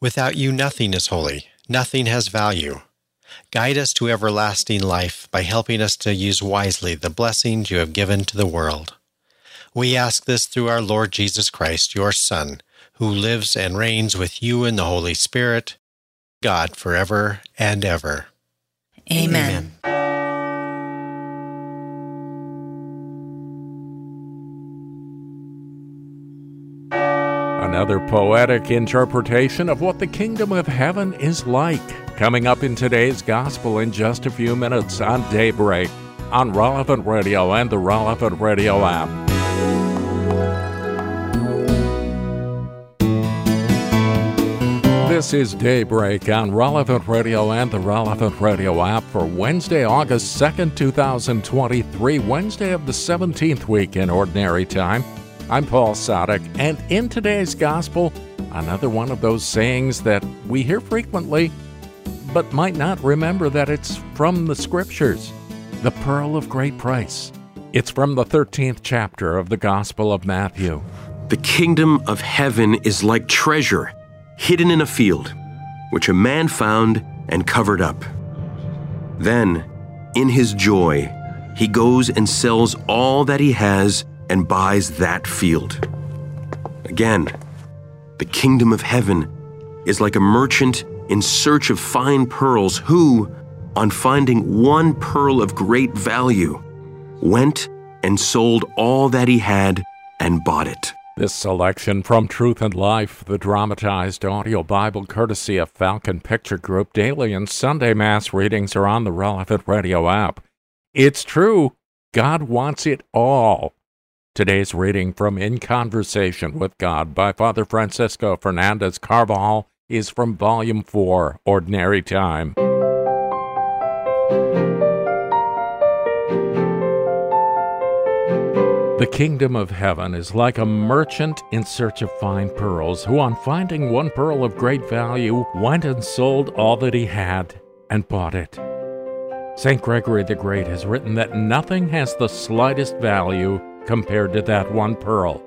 without 0.00 0.36
you 0.36 0.52
nothing 0.52 0.94
is 0.94 1.08
holy, 1.08 1.46
nothing 1.68 2.06
has 2.06 2.28
value. 2.28 2.80
Guide 3.50 3.76
us 3.76 3.92
to 3.94 4.08
everlasting 4.08 4.82
life 4.82 5.28
by 5.30 5.42
helping 5.42 5.82
us 5.82 5.96
to 5.98 6.14
use 6.14 6.42
wisely 6.42 6.94
the 6.94 7.10
blessings 7.10 7.70
you 7.70 7.76
have 7.78 7.92
given 7.92 8.24
to 8.24 8.36
the 8.36 8.46
world. 8.46 8.96
We 9.74 9.96
ask 9.96 10.24
this 10.24 10.46
through 10.46 10.68
our 10.68 10.80
Lord 10.80 11.12
Jesus 11.12 11.48
Christ, 11.48 11.94
your 11.94 12.10
Son, 12.10 12.60
who 12.94 13.08
lives 13.08 13.54
and 13.54 13.78
reigns 13.78 14.16
with 14.16 14.42
you 14.42 14.64
in 14.64 14.74
the 14.74 14.84
Holy 14.84 15.14
Spirit, 15.14 15.76
God 16.42 16.74
forever 16.74 17.40
and 17.56 17.84
ever. 17.84 18.26
Amen. 19.12 19.72
Another 27.62 28.00
poetic 28.08 28.72
interpretation 28.72 29.68
of 29.68 29.80
what 29.80 30.00
the 30.00 30.06
kingdom 30.06 30.50
of 30.50 30.66
heaven 30.66 31.12
is 31.14 31.46
like. 31.46 32.16
Coming 32.16 32.48
up 32.48 32.64
in 32.64 32.74
today's 32.74 33.22
gospel 33.22 33.78
in 33.78 33.92
just 33.92 34.26
a 34.26 34.30
few 34.30 34.56
minutes 34.56 35.00
on 35.00 35.22
Daybreak 35.30 35.88
on 36.32 36.52
Relevant 36.52 37.06
Radio 37.06 37.52
and 37.52 37.70
the 37.70 37.78
Relevant 37.78 38.40
Radio 38.40 38.84
app. 38.84 39.29
This 45.20 45.34
is 45.34 45.54
Daybreak 45.54 46.30
on 46.30 46.50
Relevant 46.50 47.06
Radio 47.06 47.52
and 47.52 47.70
the 47.70 47.78
Relevant 47.78 48.40
Radio 48.40 48.82
app 48.82 49.02
for 49.02 49.26
Wednesday, 49.26 49.84
August 49.84 50.40
2nd, 50.40 50.74
2023, 50.74 52.18
Wednesday 52.20 52.72
of 52.72 52.86
the 52.86 52.92
17th 52.92 53.68
week 53.68 53.96
in 53.96 54.08
Ordinary 54.08 54.64
Time. 54.64 55.04
I'm 55.50 55.66
Paul 55.66 55.92
Sadek, 55.92 56.40
and 56.58 56.82
in 56.88 57.10
today's 57.10 57.54
Gospel, 57.54 58.14
another 58.52 58.88
one 58.88 59.10
of 59.10 59.20
those 59.20 59.44
sayings 59.44 60.00
that 60.04 60.24
we 60.48 60.62
hear 60.62 60.80
frequently, 60.80 61.52
but 62.32 62.50
might 62.54 62.76
not 62.76 62.98
remember 63.04 63.50
that 63.50 63.68
it's 63.68 63.98
from 64.14 64.46
the 64.46 64.56
Scriptures 64.56 65.34
the 65.82 65.90
pearl 65.90 66.34
of 66.34 66.48
great 66.48 66.78
price. 66.78 67.30
It's 67.74 67.90
from 67.90 68.14
the 68.14 68.24
13th 68.24 68.78
chapter 68.82 69.36
of 69.36 69.50
the 69.50 69.58
Gospel 69.58 70.14
of 70.14 70.24
Matthew. 70.24 70.82
The 71.28 71.36
kingdom 71.36 72.00
of 72.06 72.22
heaven 72.22 72.76
is 72.84 73.04
like 73.04 73.28
treasure 73.28 73.92
hidden 74.40 74.70
in 74.70 74.80
a 74.80 74.86
field, 74.86 75.34
which 75.90 76.08
a 76.08 76.14
man 76.14 76.48
found 76.48 77.04
and 77.28 77.46
covered 77.46 77.82
up. 77.82 78.02
Then, 79.18 79.62
in 80.14 80.30
his 80.30 80.54
joy, 80.54 81.12
he 81.54 81.68
goes 81.68 82.08
and 82.08 82.26
sells 82.26 82.74
all 82.88 83.26
that 83.26 83.38
he 83.38 83.52
has 83.52 84.06
and 84.30 84.48
buys 84.48 84.96
that 84.96 85.26
field. 85.26 85.86
Again, 86.86 87.28
the 88.16 88.24
kingdom 88.24 88.72
of 88.72 88.80
heaven 88.80 89.30
is 89.84 90.00
like 90.00 90.16
a 90.16 90.20
merchant 90.20 90.84
in 91.10 91.20
search 91.20 91.68
of 91.68 91.78
fine 91.78 92.26
pearls 92.26 92.78
who, 92.78 93.30
on 93.76 93.90
finding 93.90 94.62
one 94.62 94.94
pearl 94.94 95.42
of 95.42 95.54
great 95.54 95.92
value, 95.92 96.62
went 97.20 97.68
and 98.02 98.18
sold 98.18 98.64
all 98.78 99.10
that 99.10 99.28
he 99.28 99.38
had 99.38 99.84
and 100.18 100.42
bought 100.44 100.66
it. 100.66 100.94
This 101.16 101.34
selection 101.34 102.02
from 102.02 102.28
Truth 102.28 102.62
and 102.62 102.72
Life, 102.72 103.24
the 103.26 103.36
dramatized 103.36 104.24
audio 104.24 104.62
Bible 104.62 105.04
courtesy 105.04 105.58
of 105.58 105.68
Falcon 105.68 106.20
Picture 106.20 106.56
Group, 106.56 106.92
daily 106.92 107.34
and 107.34 107.48
Sunday 107.48 107.92
Mass 107.92 108.32
readings 108.32 108.74
are 108.74 108.86
on 108.86 109.04
the 109.04 109.12
relevant 109.12 109.62
radio 109.66 110.08
app. 110.08 110.40
It's 110.94 111.24
true, 111.24 111.76
God 112.14 112.44
wants 112.44 112.86
it 112.86 113.02
all. 113.12 113.74
Today's 114.34 114.72
reading 114.72 115.12
from 115.12 115.36
In 115.36 115.58
Conversation 115.58 116.58
with 116.58 116.78
God 116.78 117.14
by 117.14 117.32
Father 117.32 117.64
Francisco 117.64 118.36
Fernandez 118.36 118.96
Carvajal 118.96 119.68
is 119.88 120.08
from 120.08 120.36
Volume 120.36 120.82
4, 120.84 121.40
Ordinary 121.44 122.00
Time. 122.00 122.54
The 129.00 129.06
kingdom 129.06 129.56
of 129.56 129.70
heaven 129.70 130.12
is 130.12 130.34
like 130.34 130.58
a 130.58 130.66
merchant 130.66 131.42
in 131.52 131.64
search 131.64 132.02
of 132.02 132.12
fine 132.18 132.50
pearls, 132.50 133.02
who, 133.02 133.18
on 133.18 133.34
finding 133.34 133.90
one 133.90 134.10
pearl 134.10 134.44
of 134.44 134.58
great 134.58 134.86
value, 134.90 135.46
went 135.54 135.86
and 135.86 136.04
sold 136.04 136.50
all 136.50 136.76
that 136.76 136.92
he 136.92 137.06
had 137.06 137.62
and 137.88 138.06
bought 138.06 138.34
it. 138.34 138.58
St. 139.58 139.80
Gregory 139.80 140.22
the 140.22 140.34
Great 140.34 140.66
has 140.66 140.84
written 140.84 141.14
that 141.14 141.34
nothing 141.34 141.88
has 141.88 142.14
the 142.16 142.28
slightest 142.28 142.98
value 142.98 143.58
compared 143.86 144.34
to 144.34 144.42
that 144.42 144.70
one 144.70 144.94
pearl. 144.94 145.42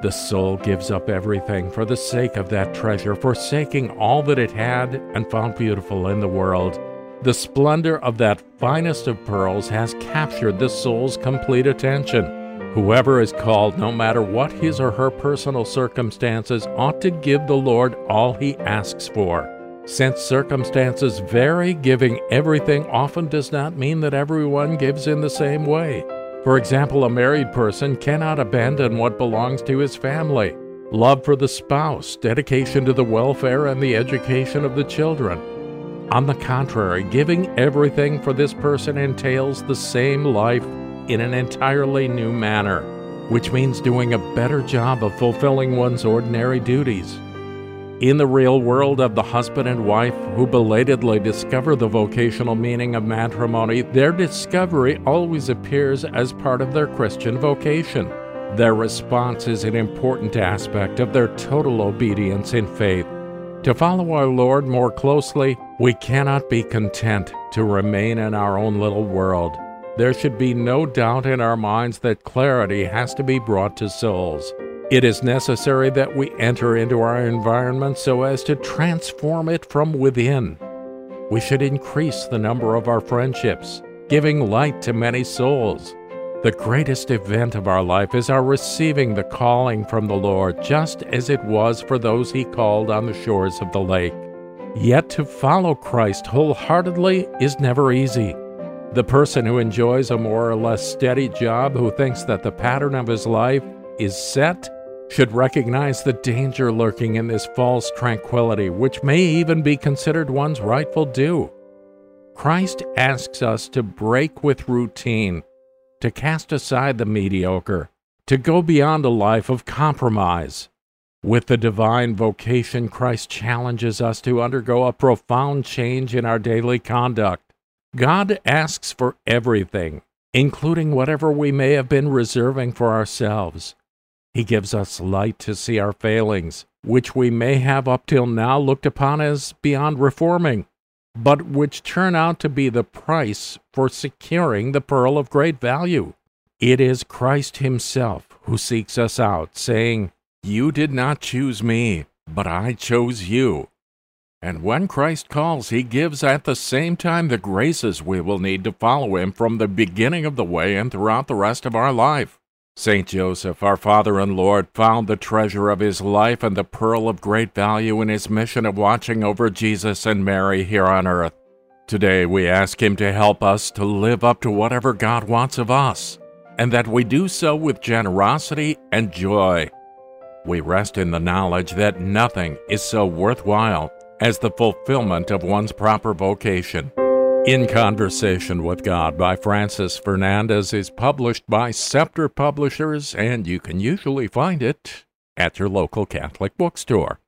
The 0.00 0.10
soul 0.10 0.56
gives 0.56 0.90
up 0.90 1.10
everything 1.10 1.70
for 1.70 1.84
the 1.84 1.98
sake 1.98 2.38
of 2.38 2.48
that 2.48 2.72
treasure, 2.72 3.14
forsaking 3.14 3.90
all 3.98 4.22
that 4.22 4.38
it 4.38 4.52
had 4.52 4.94
and 5.12 5.30
found 5.30 5.56
beautiful 5.56 6.08
in 6.08 6.20
the 6.20 6.26
world. 6.26 6.80
The 7.20 7.34
splendor 7.34 7.98
of 7.98 8.16
that 8.16 8.42
finest 8.58 9.08
of 9.08 9.22
pearls 9.26 9.68
has 9.68 9.92
captured 10.00 10.58
the 10.58 10.70
soul's 10.70 11.18
complete 11.18 11.66
attention. 11.66 12.43
Whoever 12.74 13.20
is 13.20 13.32
called, 13.32 13.78
no 13.78 13.92
matter 13.92 14.20
what 14.20 14.50
his 14.50 14.80
or 14.80 14.90
her 14.90 15.08
personal 15.08 15.64
circumstances, 15.64 16.66
ought 16.76 17.00
to 17.02 17.12
give 17.12 17.46
the 17.46 17.56
Lord 17.56 17.94
all 18.08 18.34
he 18.34 18.56
asks 18.56 19.06
for. 19.06 19.48
Since 19.86 20.20
circumstances 20.20 21.20
vary, 21.20 21.74
giving 21.74 22.18
everything 22.32 22.84
often 22.86 23.28
does 23.28 23.52
not 23.52 23.76
mean 23.76 24.00
that 24.00 24.12
everyone 24.12 24.76
gives 24.76 25.06
in 25.06 25.20
the 25.20 25.30
same 25.30 25.66
way. 25.66 26.04
For 26.42 26.58
example, 26.58 27.04
a 27.04 27.08
married 27.08 27.52
person 27.52 27.94
cannot 27.94 28.40
abandon 28.40 28.98
what 28.98 29.18
belongs 29.18 29.62
to 29.62 29.78
his 29.78 29.94
family 29.94 30.56
love 30.90 31.24
for 31.24 31.36
the 31.36 31.48
spouse, 31.48 32.16
dedication 32.16 32.84
to 32.84 32.92
the 32.92 33.04
welfare 33.04 33.66
and 33.66 33.80
the 33.80 33.96
education 33.96 34.64
of 34.64 34.74
the 34.74 34.84
children. 34.84 35.40
On 36.10 36.26
the 36.26 36.34
contrary, 36.34 37.04
giving 37.04 37.46
everything 37.58 38.20
for 38.20 38.32
this 38.32 38.52
person 38.54 38.98
entails 38.98 39.62
the 39.62 39.74
same 39.74 40.24
life 40.24 40.64
in 41.08 41.20
an 41.20 41.34
entirely 41.34 42.08
new 42.08 42.32
manner, 42.32 42.82
which 43.28 43.52
means 43.52 43.80
doing 43.80 44.14
a 44.14 44.34
better 44.34 44.62
job 44.62 45.02
of 45.02 45.16
fulfilling 45.18 45.76
one's 45.76 46.04
ordinary 46.04 46.60
duties. 46.60 47.18
In 48.00 48.16
the 48.16 48.26
real 48.26 48.60
world 48.60 49.00
of 49.00 49.14
the 49.14 49.22
husband 49.22 49.68
and 49.68 49.86
wife 49.86 50.14
who 50.34 50.46
belatedly 50.46 51.20
discover 51.20 51.76
the 51.76 51.88
vocational 51.88 52.54
meaning 52.54 52.96
of 52.96 53.04
matrimony, 53.04 53.82
their 53.82 54.12
discovery 54.12 55.00
always 55.06 55.48
appears 55.48 56.04
as 56.04 56.32
part 56.32 56.60
of 56.60 56.72
their 56.72 56.88
Christian 56.88 57.38
vocation. 57.38 58.08
Their 58.56 58.74
response 58.74 59.48
is 59.48 59.64
an 59.64 59.76
important 59.76 60.36
aspect 60.36 61.00
of 61.00 61.12
their 61.12 61.28
total 61.36 61.82
obedience 61.82 62.52
in 62.52 62.66
faith. 62.76 63.06
To 63.62 63.74
follow 63.74 64.12
our 64.12 64.26
Lord 64.26 64.66
more 64.66 64.90
closely, 64.90 65.56
we 65.80 65.94
cannot 65.94 66.50
be 66.50 66.62
content 66.62 67.32
to 67.52 67.64
remain 67.64 68.18
in 68.18 68.34
our 68.34 68.58
own 68.58 68.78
little 68.78 69.04
world. 69.04 69.56
There 69.96 70.12
should 70.12 70.38
be 70.38 70.54
no 70.54 70.86
doubt 70.86 71.24
in 71.24 71.40
our 71.40 71.56
minds 71.56 72.00
that 72.00 72.24
clarity 72.24 72.84
has 72.84 73.14
to 73.14 73.22
be 73.22 73.38
brought 73.38 73.76
to 73.76 73.88
souls. 73.88 74.52
It 74.90 75.04
is 75.04 75.22
necessary 75.22 75.88
that 75.90 76.16
we 76.16 76.32
enter 76.40 76.76
into 76.76 77.00
our 77.00 77.24
environment 77.24 77.96
so 77.96 78.24
as 78.24 78.42
to 78.44 78.56
transform 78.56 79.48
it 79.48 79.64
from 79.64 79.92
within. 79.92 80.58
We 81.30 81.40
should 81.40 81.62
increase 81.62 82.24
the 82.24 82.40
number 82.40 82.74
of 82.74 82.88
our 82.88 83.00
friendships, 83.00 83.82
giving 84.08 84.50
light 84.50 84.82
to 84.82 84.92
many 84.92 85.22
souls. 85.22 85.94
The 86.42 86.54
greatest 86.58 87.12
event 87.12 87.54
of 87.54 87.68
our 87.68 87.82
life 87.82 88.16
is 88.16 88.30
our 88.30 88.42
receiving 88.42 89.14
the 89.14 89.24
calling 89.24 89.84
from 89.84 90.08
the 90.08 90.16
Lord, 90.16 90.60
just 90.60 91.04
as 91.04 91.30
it 91.30 91.42
was 91.44 91.80
for 91.80 91.98
those 91.98 92.32
he 92.32 92.44
called 92.44 92.90
on 92.90 93.06
the 93.06 93.14
shores 93.22 93.58
of 93.60 93.70
the 93.70 93.80
lake. 93.80 94.12
Yet 94.74 95.08
to 95.10 95.24
follow 95.24 95.76
Christ 95.76 96.26
wholeheartedly 96.26 97.28
is 97.40 97.60
never 97.60 97.92
easy. 97.92 98.34
The 98.94 99.02
person 99.02 99.44
who 99.44 99.58
enjoys 99.58 100.12
a 100.12 100.16
more 100.16 100.48
or 100.48 100.54
less 100.54 100.88
steady 100.88 101.28
job, 101.28 101.74
who 101.74 101.90
thinks 101.90 102.22
that 102.22 102.44
the 102.44 102.52
pattern 102.52 102.94
of 102.94 103.08
his 103.08 103.26
life 103.26 103.64
is 103.98 104.16
set, 104.16 104.70
should 105.10 105.32
recognize 105.32 106.04
the 106.04 106.12
danger 106.12 106.70
lurking 106.70 107.16
in 107.16 107.26
this 107.26 107.46
false 107.56 107.90
tranquility, 107.96 108.70
which 108.70 109.02
may 109.02 109.20
even 109.20 109.62
be 109.62 109.76
considered 109.76 110.30
one's 110.30 110.60
rightful 110.60 111.06
due. 111.06 111.50
Christ 112.36 112.84
asks 112.96 113.42
us 113.42 113.68
to 113.70 113.82
break 113.82 114.44
with 114.44 114.68
routine, 114.68 115.42
to 116.00 116.12
cast 116.12 116.52
aside 116.52 116.98
the 116.98 117.04
mediocre, 117.04 117.90
to 118.26 118.36
go 118.36 118.62
beyond 118.62 119.04
a 119.04 119.08
life 119.08 119.48
of 119.48 119.64
compromise. 119.64 120.68
With 121.20 121.46
the 121.46 121.56
divine 121.56 122.14
vocation, 122.14 122.88
Christ 122.88 123.28
challenges 123.28 124.00
us 124.00 124.20
to 124.20 124.40
undergo 124.40 124.84
a 124.84 124.92
profound 124.92 125.64
change 125.64 126.14
in 126.14 126.24
our 126.24 126.38
daily 126.38 126.78
conduct. 126.78 127.43
God 127.96 128.40
asks 128.44 128.92
for 128.92 129.16
everything, 129.26 130.02
including 130.32 130.92
whatever 130.92 131.30
we 131.30 131.52
may 131.52 131.72
have 131.72 131.88
been 131.88 132.08
reserving 132.08 132.72
for 132.72 132.92
ourselves. 132.92 133.74
He 134.32 134.42
gives 134.42 134.74
us 134.74 135.00
light 135.00 135.38
to 135.40 135.54
see 135.54 135.78
our 135.78 135.92
failings, 135.92 136.66
which 136.84 137.14
we 137.14 137.30
may 137.30 137.56
have 137.56 137.86
up 137.86 138.06
till 138.06 138.26
now 138.26 138.58
looked 138.58 138.84
upon 138.86 139.20
as 139.20 139.54
beyond 139.62 140.00
reforming. 140.00 140.66
but 141.16 141.42
which 141.42 141.84
turn 141.84 142.16
out 142.16 142.40
to 142.40 142.48
be 142.48 142.68
the 142.68 142.82
price 142.82 143.56
for 143.72 143.88
securing 143.88 144.72
the 144.72 144.80
pearl 144.80 145.16
of 145.16 145.30
great 145.30 145.60
value. 145.60 146.12
It 146.58 146.80
is 146.80 147.04
Christ 147.04 147.58
Himself 147.58 148.26
who 148.42 148.58
seeks 148.58 148.98
us 148.98 149.20
out, 149.20 149.56
saying, 149.56 150.10
You 150.42 150.72
did 150.72 150.92
not 150.92 151.20
choose 151.20 151.62
me, 151.62 152.06
but 152.26 152.48
I 152.48 152.72
chose 152.72 153.28
you. 153.28 153.68
And 154.44 154.62
when 154.62 154.88
Christ 154.88 155.30
calls, 155.30 155.70
He 155.70 155.82
gives 155.82 156.22
at 156.22 156.44
the 156.44 156.54
same 156.54 156.98
time 156.98 157.28
the 157.28 157.38
graces 157.38 158.02
we 158.02 158.20
will 158.20 158.38
need 158.38 158.62
to 158.64 158.72
follow 158.72 159.16
Him 159.16 159.32
from 159.32 159.56
the 159.56 159.66
beginning 159.66 160.26
of 160.26 160.36
the 160.36 160.44
way 160.44 160.76
and 160.76 160.92
throughout 160.92 161.28
the 161.28 161.34
rest 161.34 161.64
of 161.64 161.74
our 161.74 161.94
life. 161.94 162.38
Saint 162.76 163.08
Joseph, 163.08 163.62
our 163.62 163.78
Father 163.78 164.20
and 164.20 164.36
Lord, 164.36 164.68
found 164.74 165.06
the 165.06 165.16
treasure 165.16 165.70
of 165.70 165.80
his 165.80 166.02
life 166.02 166.42
and 166.42 166.54
the 166.54 166.62
pearl 166.62 167.08
of 167.08 167.22
great 167.22 167.54
value 167.54 168.02
in 168.02 168.10
his 168.10 168.28
mission 168.28 168.66
of 168.66 168.76
watching 168.76 169.24
over 169.24 169.48
Jesus 169.48 170.04
and 170.04 170.26
Mary 170.26 170.62
here 170.62 170.84
on 170.84 171.06
earth. 171.06 171.32
Today 171.86 172.26
we 172.26 172.46
ask 172.46 172.82
him 172.82 172.96
to 172.96 173.14
help 173.14 173.42
us 173.42 173.70
to 173.70 173.84
live 173.86 174.24
up 174.24 174.42
to 174.42 174.50
whatever 174.50 174.92
God 174.92 175.24
wants 175.24 175.56
of 175.56 175.70
us, 175.70 176.18
and 176.58 176.70
that 176.70 176.86
we 176.86 177.02
do 177.02 177.28
so 177.28 177.56
with 177.56 177.80
generosity 177.80 178.76
and 178.92 179.10
joy. 179.10 179.70
We 180.44 180.60
rest 180.60 180.98
in 180.98 181.12
the 181.12 181.20
knowledge 181.20 181.72
that 181.72 182.02
nothing 182.02 182.58
is 182.68 182.82
so 182.82 183.06
worthwhile 183.06 183.90
as 184.20 184.38
the 184.38 184.50
fulfillment 184.50 185.30
of 185.30 185.42
one's 185.42 185.72
proper 185.72 186.14
vocation. 186.14 186.90
In 187.46 187.66
Conversation 187.66 188.64
with 188.64 188.82
God 188.82 189.18
by 189.18 189.36
Francis 189.36 189.98
Fernandez 189.98 190.72
is 190.72 190.88
published 190.88 191.44
by 191.46 191.70
Scepter 191.72 192.28
Publishers, 192.28 193.14
and 193.14 193.46
you 193.46 193.60
can 193.60 193.80
usually 193.80 194.28
find 194.28 194.62
it 194.62 195.04
at 195.36 195.58
your 195.58 195.68
local 195.68 196.06
Catholic 196.06 196.56
bookstore. 196.56 197.20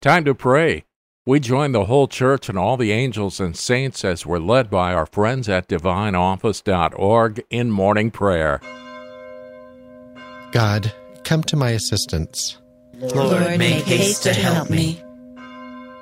Time 0.00 0.24
to 0.24 0.34
pray. 0.34 0.84
We 1.26 1.40
join 1.40 1.72
the 1.72 1.86
whole 1.86 2.06
church 2.06 2.48
and 2.48 2.56
all 2.56 2.76
the 2.76 2.92
angels 2.92 3.40
and 3.40 3.56
saints 3.56 4.04
as 4.04 4.24
we're 4.24 4.38
led 4.38 4.70
by 4.70 4.94
our 4.94 5.06
friends 5.06 5.48
at 5.48 5.68
divineoffice.org 5.68 7.44
in 7.50 7.70
morning 7.70 8.10
prayer. 8.10 8.60
God, 10.52 10.92
come 11.24 11.42
to 11.44 11.56
my 11.56 11.70
assistance. 11.70 12.58
Lord, 12.94 13.58
make 13.58 13.84
haste 13.84 14.22
to 14.22 14.32
help 14.32 14.70
me. 14.70 15.02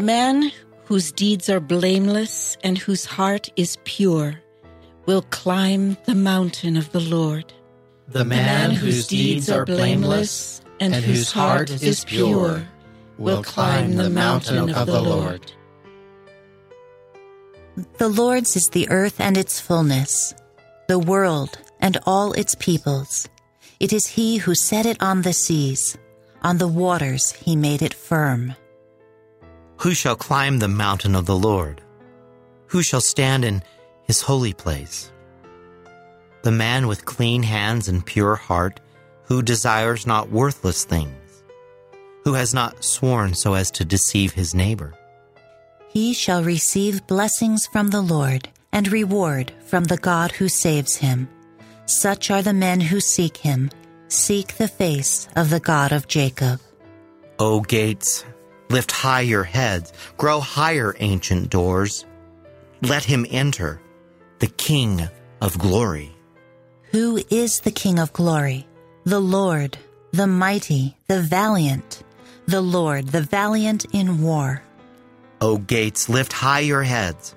The 0.00 0.06
man 0.06 0.50
whose 0.86 1.12
deeds 1.12 1.50
are 1.50 1.60
blameless 1.60 2.56
and 2.64 2.78
whose 2.78 3.04
heart 3.04 3.50
is 3.56 3.76
pure 3.84 4.40
will 5.04 5.20
climb 5.28 5.98
the 6.06 6.14
mountain 6.14 6.78
of 6.78 6.90
the 6.90 7.00
Lord. 7.00 7.52
The 8.08 8.24
man 8.24 8.70
whose 8.70 9.06
deeds 9.06 9.50
are 9.50 9.66
blameless 9.66 10.62
and 10.80 10.94
whose 10.94 11.30
heart 11.30 11.82
is 11.82 12.06
pure 12.06 12.66
will 13.18 13.42
climb 13.42 13.96
the 13.96 14.08
mountain 14.08 14.70
of 14.70 14.86
the 14.86 15.02
Lord. 15.02 15.52
The 17.98 18.08
Lord's 18.08 18.56
is 18.56 18.70
the 18.70 18.88
earth 18.88 19.20
and 19.20 19.36
its 19.36 19.60
fullness, 19.60 20.32
the 20.88 20.98
world 20.98 21.58
and 21.78 21.98
all 22.06 22.32
its 22.32 22.54
peoples. 22.54 23.28
It 23.80 23.92
is 23.92 24.06
He 24.06 24.38
who 24.38 24.54
set 24.54 24.86
it 24.86 25.02
on 25.02 25.20
the 25.20 25.34
seas, 25.34 25.98
on 26.40 26.56
the 26.56 26.68
waters 26.68 27.32
He 27.32 27.54
made 27.54 27.82
it 27.82 27.92
firm. 27.92 28.54
Who 29.80 29.94
shall 29.94 30.14
climb 30.14 30.58
the 30.58 30.68
mountain 30.68 31.14
of 31.14 31.24
the 31.24 31.36
Lord? 31.36 31.80
Who 32.66 32.82
shall 32.82 33.00
stand 33.00 33.46
in 33.46 33.62
his 34.04 34.20
holy 34.20 34.52
place? 34.52 35.10
The 36.42 36.52
man 36.52 36.86
with 36.86 37.06
clean 37.06 37.42
hands 37.42 37.88
and 37.88 38.04
pure 38.04 38.36
heart, 38.36 38.78
who 39.24 39.40
desires 39.40 40.06
not 40.06 40.30
worthless 40.30 40.84
things, 40.84 41.42
who 42.24 42.34
has 42.34 42.52
not 42.52 42.84
sworn 42.84 43.32
so 43.32 43.54
as 43.54 43.70
to 43.70 43.86
deceive 43.86 44.32
his 44.32 44.54
neighbor. 44.54 44.92
He 45.88 46.12
shall 46.12 46.44
receive 46.44 47.06
blessings 47.06 47.66
from 47.66 47.88
the 47.88 48.02
Lord 48.02 48.50
and 48.72 48.92
reward 48.92 49.50
from 49.64 49.84
the 49.84 49.96
God 49.96 50.32
who 50.32 50.50
saves 50.50 50.96
him. 50.96 51.26
Such 51.86 52.30
are 52.30 52.42
the 52.42 52.52
men 52.52 52.82
who 52.82 53.00
seek 53.00 53.38
him, 53.38 53.70
seek 54.08 54.58
the 54.58 54.68
face 54.68 55.26
of 55.36 55.48
the 55.48 55.60
God 55.60 55.90
of 55.90 56.06
Jacob. 56.06 56.60
O 57.38 57.62
gates, 57.62 58.26
Lift 58.70 58.92
high 58.92 59.22
your 59.22 59.42
heads, 59.42 59.92
grow 60.16 60.38
higher, 60.38 60.94
ancient 61.00 61.50
doors. 61.50 62.06
Let 62.82 63.02
him 63.04 63.26
enter, 63.28 63.80
the 64.38 64.46
King 64.46 65.08
of 65.42 65.58
glory. 65.58 66.14
Who 66.92 67.20
is 67.30 67.60
the 67.60 67.72
King 67.72 67.98
of 67.98 68.12
glory? 68.12 68.68
The 69.02 69.18
Lord, 69.18 69.76
the 70.12 70.28
mighty, 70.28 70.96
the 71.08 71.20
valiant, 71.20 72.04
the 72.46 72.60
Lord, 72.60 73.08
the 73.08 73.22
valiant 73.22 73.86
in 73.92 74.22
war. 74.22 74.62
O 75.40 75.58
gates, 75.58 76.08
lift 76.08 76.32
high 76.32 76.60
your 76.60 76.84
heads, 76.84 77.34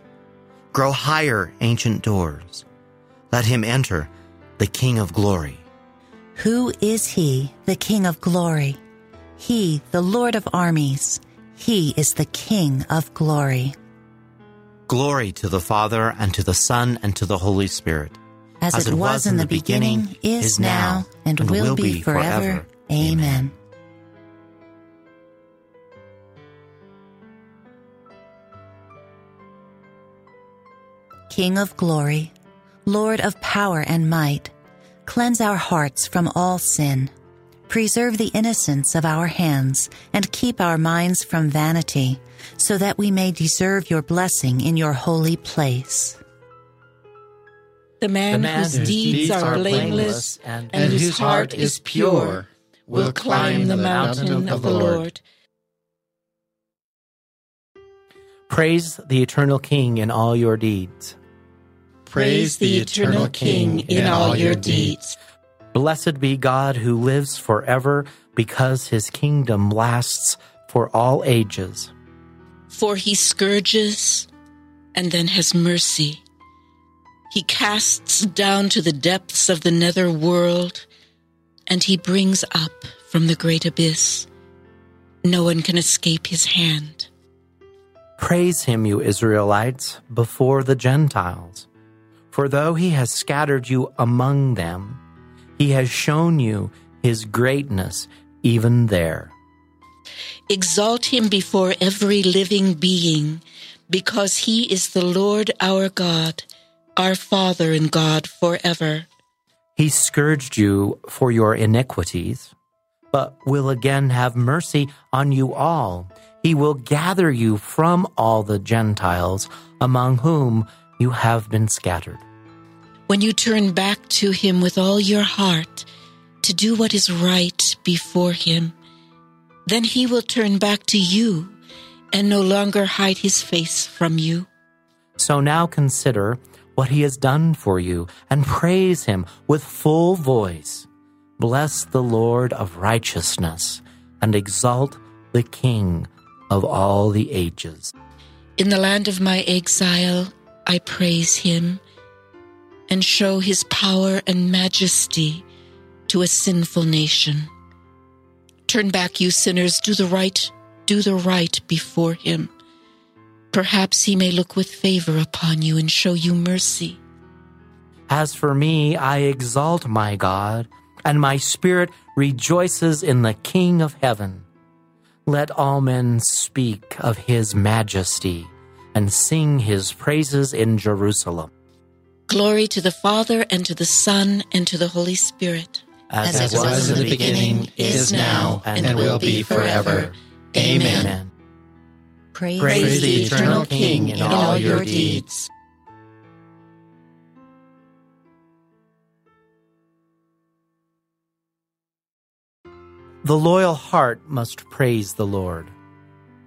grow 0.71 0.91
higher, 0.91 1.51
ancient 1.61 2.03
doors. 2.03 2.63
Let 3.31 3.45
him 3.45 3.63
enter, 3.63 4.07
the 4.59 4.67
King 4.67 4.99
of 4.99 5.13
glory. 5.13 5.57
Who 6.35 6.71
is 6.79 7.07
he, 7.07 7.51
the 7.65 7.75
King 7.75 8.05
of 8.05 8.21
glory? 8.21 8.77
He, 9.43 9.81
the 9.91 10.01
Lord 10.01 10.35
of 10.35 10.47
armies, 10.53 11.19
he 11.57 11.93
is 11.97 12.13
the 12.13 12.23
King 12.23 12.85
of 12.89 13.13
glory. 13.13 13.73
Glory 14.87 15.33
to 15.33 15.49
the 15.49 15.59
Father, 15.59 16.15
and 16.17 16.33
to 16.35 16.45
the 16.45 16.53
Son, 16.53 16.97
and 17.03 17.13
to 17.17 17.25
the 17.25 17.37
Holy 17.37 17.67
Spirit. 17.67 18.13
As, 18.61 18.73
As 18.73 18.87
it, 18.87 18.93
was, 18.93 18.99
was 18.99 19.27
in 19.27 19.35
the 19.35 19.45
beginning, 19.45 20.05
beginning 20.05 20.41
is 20.41 20.59
now, 20.59 21.05
and, 21.25 21.41
and 21.41 21.51
will, 21.51 21.63
will 21.63 21.75
be 21.75 22.01
forever. 22.01 22.39
forever. 22.39 22.67
Amen. 22.89 23.51
King 31.29 31.57
of 31.57 31.75
glory, 31.75 32.31
Lord 32.85 33.19
of 33.19 33.41
power 33.41 33.81
and 33.81 34.09
might, 34.09 34.51
cleanse 35.05 35.41
our 35.41 35.57
hearts 35.57 36.07
from 36.07 36.31
all 36.33 36.59
sin 36.59 37.09
Preserve 37.73 38.19
the 38.19 38.29
innocence 38.35 38.93
of 38.93 39.03
our 39.03 39.25
hands 39.25 39.89
and 40.13 40.31
keep 40.31 40.61
our 40.61 40.77
minds 40.77 41.23
from 41.23 41.49
vanity, 41.49 42.19
so 42.55 42.77
that 42.77 42.99
we 42.99 43.09
may 43.09 43.31
deserve 43.31 43.89
your 43.89 44.03
blessing 44.03 44.61
in 44.61 44.77
your 44.77 44.93
holy 44.93 45.37
place. 45.37 46.15
The 47.99 48.09
man, 48.09 48.33
the 48.33 48.37
man 48.47 48.59
whose, 48.59 48.77
whose 48.77 48.87
deeds, 48.87 49.17
deeds 49.17 49.31
are 49.31 49.55
blameless 49.55 50.37
and, 50.45 50.69
and 50.71 50.93
whose 50.93 51.17
heart 51.17 51.55
is 51.55 51.79
pure 51.79 52.47
will 52.85 53.11
climb 53.11 53.65
the 53.65 53.75
mountain 53.75 54.49
of 54.49 54.61
the 54.61 54.69
Lord. 54.69 55.19
Praise 58.49 58.97
the 59.07 59.23
eternal 59.23 59.57
King 59.57 59.97
in 59.97 60.11
all 60.11 60.35
your 60.35 60.57
deeds. 60.57 61.15
Praise 62.05 62.57
the 62.57 62.77
eternal 62.77 63.29
King 63.29 63.79
in 63.89 64.05
all 64.05 64.35
your 64.35 64.53
deeds. 64.53 65.17
Blessed 65.73 66.19
be 66.19 66.37
God 66.37 66.75
who 66.75 66.95
lives 66.99 67.37
forever 67.37 68.05
because 68.35 68.87
his 68.87 69.09
kingdom 69.09 69.69
lasts 69.69 70.37
for 70.69 70.89
all 70.95 71.23
ages. 71.25 71.91
For 72.67 72.95
he 72.95 73.15
scourges 73.15 74.27
and 74.95 75.11
then 75.11 75.27
has 75.27 75.53
mercy. 75.53 76.23
He 77.31 77.41
casts 77.43 78.21
down 78.21 78.69
to 78.69 78.81
the 78.81 78.93
depths 78.93 79.49
of 79.49 79.61
the 79.61 79.71
nether 79.71 80.11
world, 80.11 80.85
and 81.65 81.83
he 81.83 81.97
brings 81.97 82.43
up 82.53 82.85
from 83.09 83.25
the 83.25 83.35
great 83.35 83.65
abyss. 83.65 84.27
No 85.23 85.43
one 85.43 85.61
can 85.61 85.77
escape 85.77 86.27
his 86.27 86.45
hand. 86.45 87.07
Praise 88.19 88.63
him, 88.63 88.85
you 88.85 89.01
Israelites, 89.01 89.99
before 90.13 90.63
the 90.63 90.75
Gentiles. 90.75 91.67
For 92.29 92.47
though 92.47 92.75
he 92.75 92.91
has 92.91 93.09
scattered 93.11 93.67
you 93.67 93.91
among 93.97 94.53
them, 94.53 94.99
he 95.63 95.71
has 95.71 95.89
shown 95.89 96.41
you 96.41 96.69
his 97.03 97.23
greatness 97.23 98.09
even 98.43 98.87
there. 98.87 99.31
Exalt 100.49 101.05
him 101.05 101.29
before 101.29 101.73
every 101.79 102.21
living 102.21 102.73
being, 102.73 103.39
because 103.89 104.39
he 104.39 104.67
is 104.67 104.89
the 104.89 105.05
Lord 105.05 105.51
our 105.61 105.87
God, 105.87 106.43
our 106.97 107.15
Father 107.15 107.71
and 107.71 107.89
God 107.89 108.27
forever. 108.27 109.07
He 109.77 109.87
scourged 109.87 110.57
you 110.57 110.99
for 111.07 111.31
your 111.31 111.55
iniquities, 111.55 112.53
but 113.13 113.33
will 113.47 113.69
again 113.69 114.09
have 114.09 114.35
mercy 114.35 114.89
on 115.13 115.31
you 115.31 115.53
all. 115.53 116.11
He 116.43 116.53
will 116.53 116.73
gather 116.73 117.31
you 117.31 117.55
from 117.55 118.05
all 118.17 118.43
the 118.43 118.59
Gentiles 118.59 119.47
among 119.79 120.17
whom 120.17 120.67
you 120.99 121.11
have 121.11 121.47
been 121.47 121.69
scattered. 121.69 122.19
When 123.07 123.21
you 123.21 123.33
turn 123.33 123.73
back 123.73 124.07
to 124.19 124.31
him 124.31 124.61
with 124.61 124.77
all 124.77 124.99
your 124.99 125.23
heart 125.23 125.85
to 126.43 126.53
do 126.53 126.75
what 126.75 126.93
is 126.93 127.11
right 127.11 127.61
before 127.83 128.31
him, 128.31 128.73
then 129.67 129.83
he 129.83 130.05
will 130.05 130.21
turn 130.21 130.57
back 130.57 130.85
to 130.87 130.97
you 130.97 131.49
and 132.11 132.29
no 132.29 132.41
longer 132.41 132.85
hide 132.85 133.17
his 133.17 133.41
face 133.41 133.85
from 133.85 134.17
you. 134.17 134.47
So 135.17 135.39
now 135.39 135.67
consider 135.67 136.39
what 136.75 136.89
he 136.89 137.01
has 137.01 137.17
done 137.17 137.53
for 137.53 137.79
you 137.79 138.07
and 138.29 138.45
praise 138.45 139.05
him 139.05 139.25
with 139.47 139.63
full 139.63 140.15
voice. 140.15 140.87
Bless 141.39 141.85
the 141.85 142.03
Lord 142.03 142.53
of 142.53 142.77
righteousness 142.77 143.81
and 144.21 144.33
exalt 144.33 144.97
the 145.33 145.43
King 145.43 146.07
of 146.49 146.63
all 146.63 147.09
the 147.09 147.31
ages. 147.31 147.91
In 148.57 148.69
the 148.69 148.77
land 148.77 149.07
of 149.07 149.19
my 149.19 149.39
exile, 149.41 150.31
I 150.67 150.79
praise 150.79 151.35
him 151.35 151.79
and 152.89 153.03
show 153.03 153.39
his 153.39 153.63
power 153.65 154.21
and 154.27 154.51
majesty 154.51 155.43
to 156.07 156.21
a 156.21 156.27
sinful 156.27 156.83
nation. 156.83 157.49
Turn 158.67 158.89
back, 158.89 159.19
you 159.19 159.31
sinners, 159.31 159.79
do 159.79 159.93
the 159.93 160.05
right, 160.05 160.51
do 160.85 161.01
the 161.01 161.15
right 161.15 161.59
before 161.67 162.13
him. 162.13 162.49
Perhaps 163.51 164.03
he 164.03 164.15
may 164.15 164.31
look 164.31 164.55
with 164.55 164.69
favor 164.69 165.17
upon 165.17 165.61
you 165.61 165.77
and 165.77 165.89
show 165.89 166.13
you 166.13 166.33
mercy. 166.33 166.97
As 168.09 168.33
for 168.33 168.53
me, 168.53 168.95
I 168.95 169.19
exalt 169.19 169.87
my 169.87 170.15
God, 170.15 170.67
and 171.05 171.19
my 171.21 171.37
spirit 171.37 171.89
rejoices 172.15 173.03
in 173.03 173.21
the 173.21 173.33
King 173.35 173.81
of 173.81 173.93
heaven. 174.01 174.43
Let 175.25 175.51
all 175.51 175.81
men 175.81 176.19
speak 176.19 176.95
of 176.99 177.17
his 177.17 177.55
majesty 177.55 178.45
and 178.93 179.11
sing 179.11 179.59
his 179.59 179.93
praises 179.93 180.53
in 180.53 180.77
Jerusalem. 180.77 181.51
Glory 182.27 182.67
to 182.67 182.81
the 182.81 182.91
Father, 182.91 183.45
and 183.49 183.65
to 183.65 183.75
the 183.75 183.85
Son, 183.85 184.43
and 184.51 184.65
to 184.67 184.77
the 184.77 184.87
Holy 184.87 185.15
Spirit. 185.15 185.83
As, 186.09 186.39
As 186.39 186.53
it 186.53 186.57
was 186.57 186.89
in 186.89 186.97
the 186.99 187.09
beginning, 187.09 187.71
is 187.77 188.11
now, 188.11 188.61
and, 188.65 188.85
and 188.85 188.97
will 188.97 189.19
be 189.19 189.43
forever. 189.43 190.11
Amen. 190.55 191.31
Praise, 192.33 192.59
Praise 192.59 193.01
the 193.01 193.23
eternal 193.23 193.65
King 193.65 194.09
in 194.09 194.21
all 194.21 194.57
your 194.57 194.83
deeds. 194.83 195.49
The 203.25 203.37
loyal 203.37 203.73
heart 203.73 204.21
must 204.27 204.69
praise 204.69 205.13
the 205.13 205.25
Lord. 205.25 205.69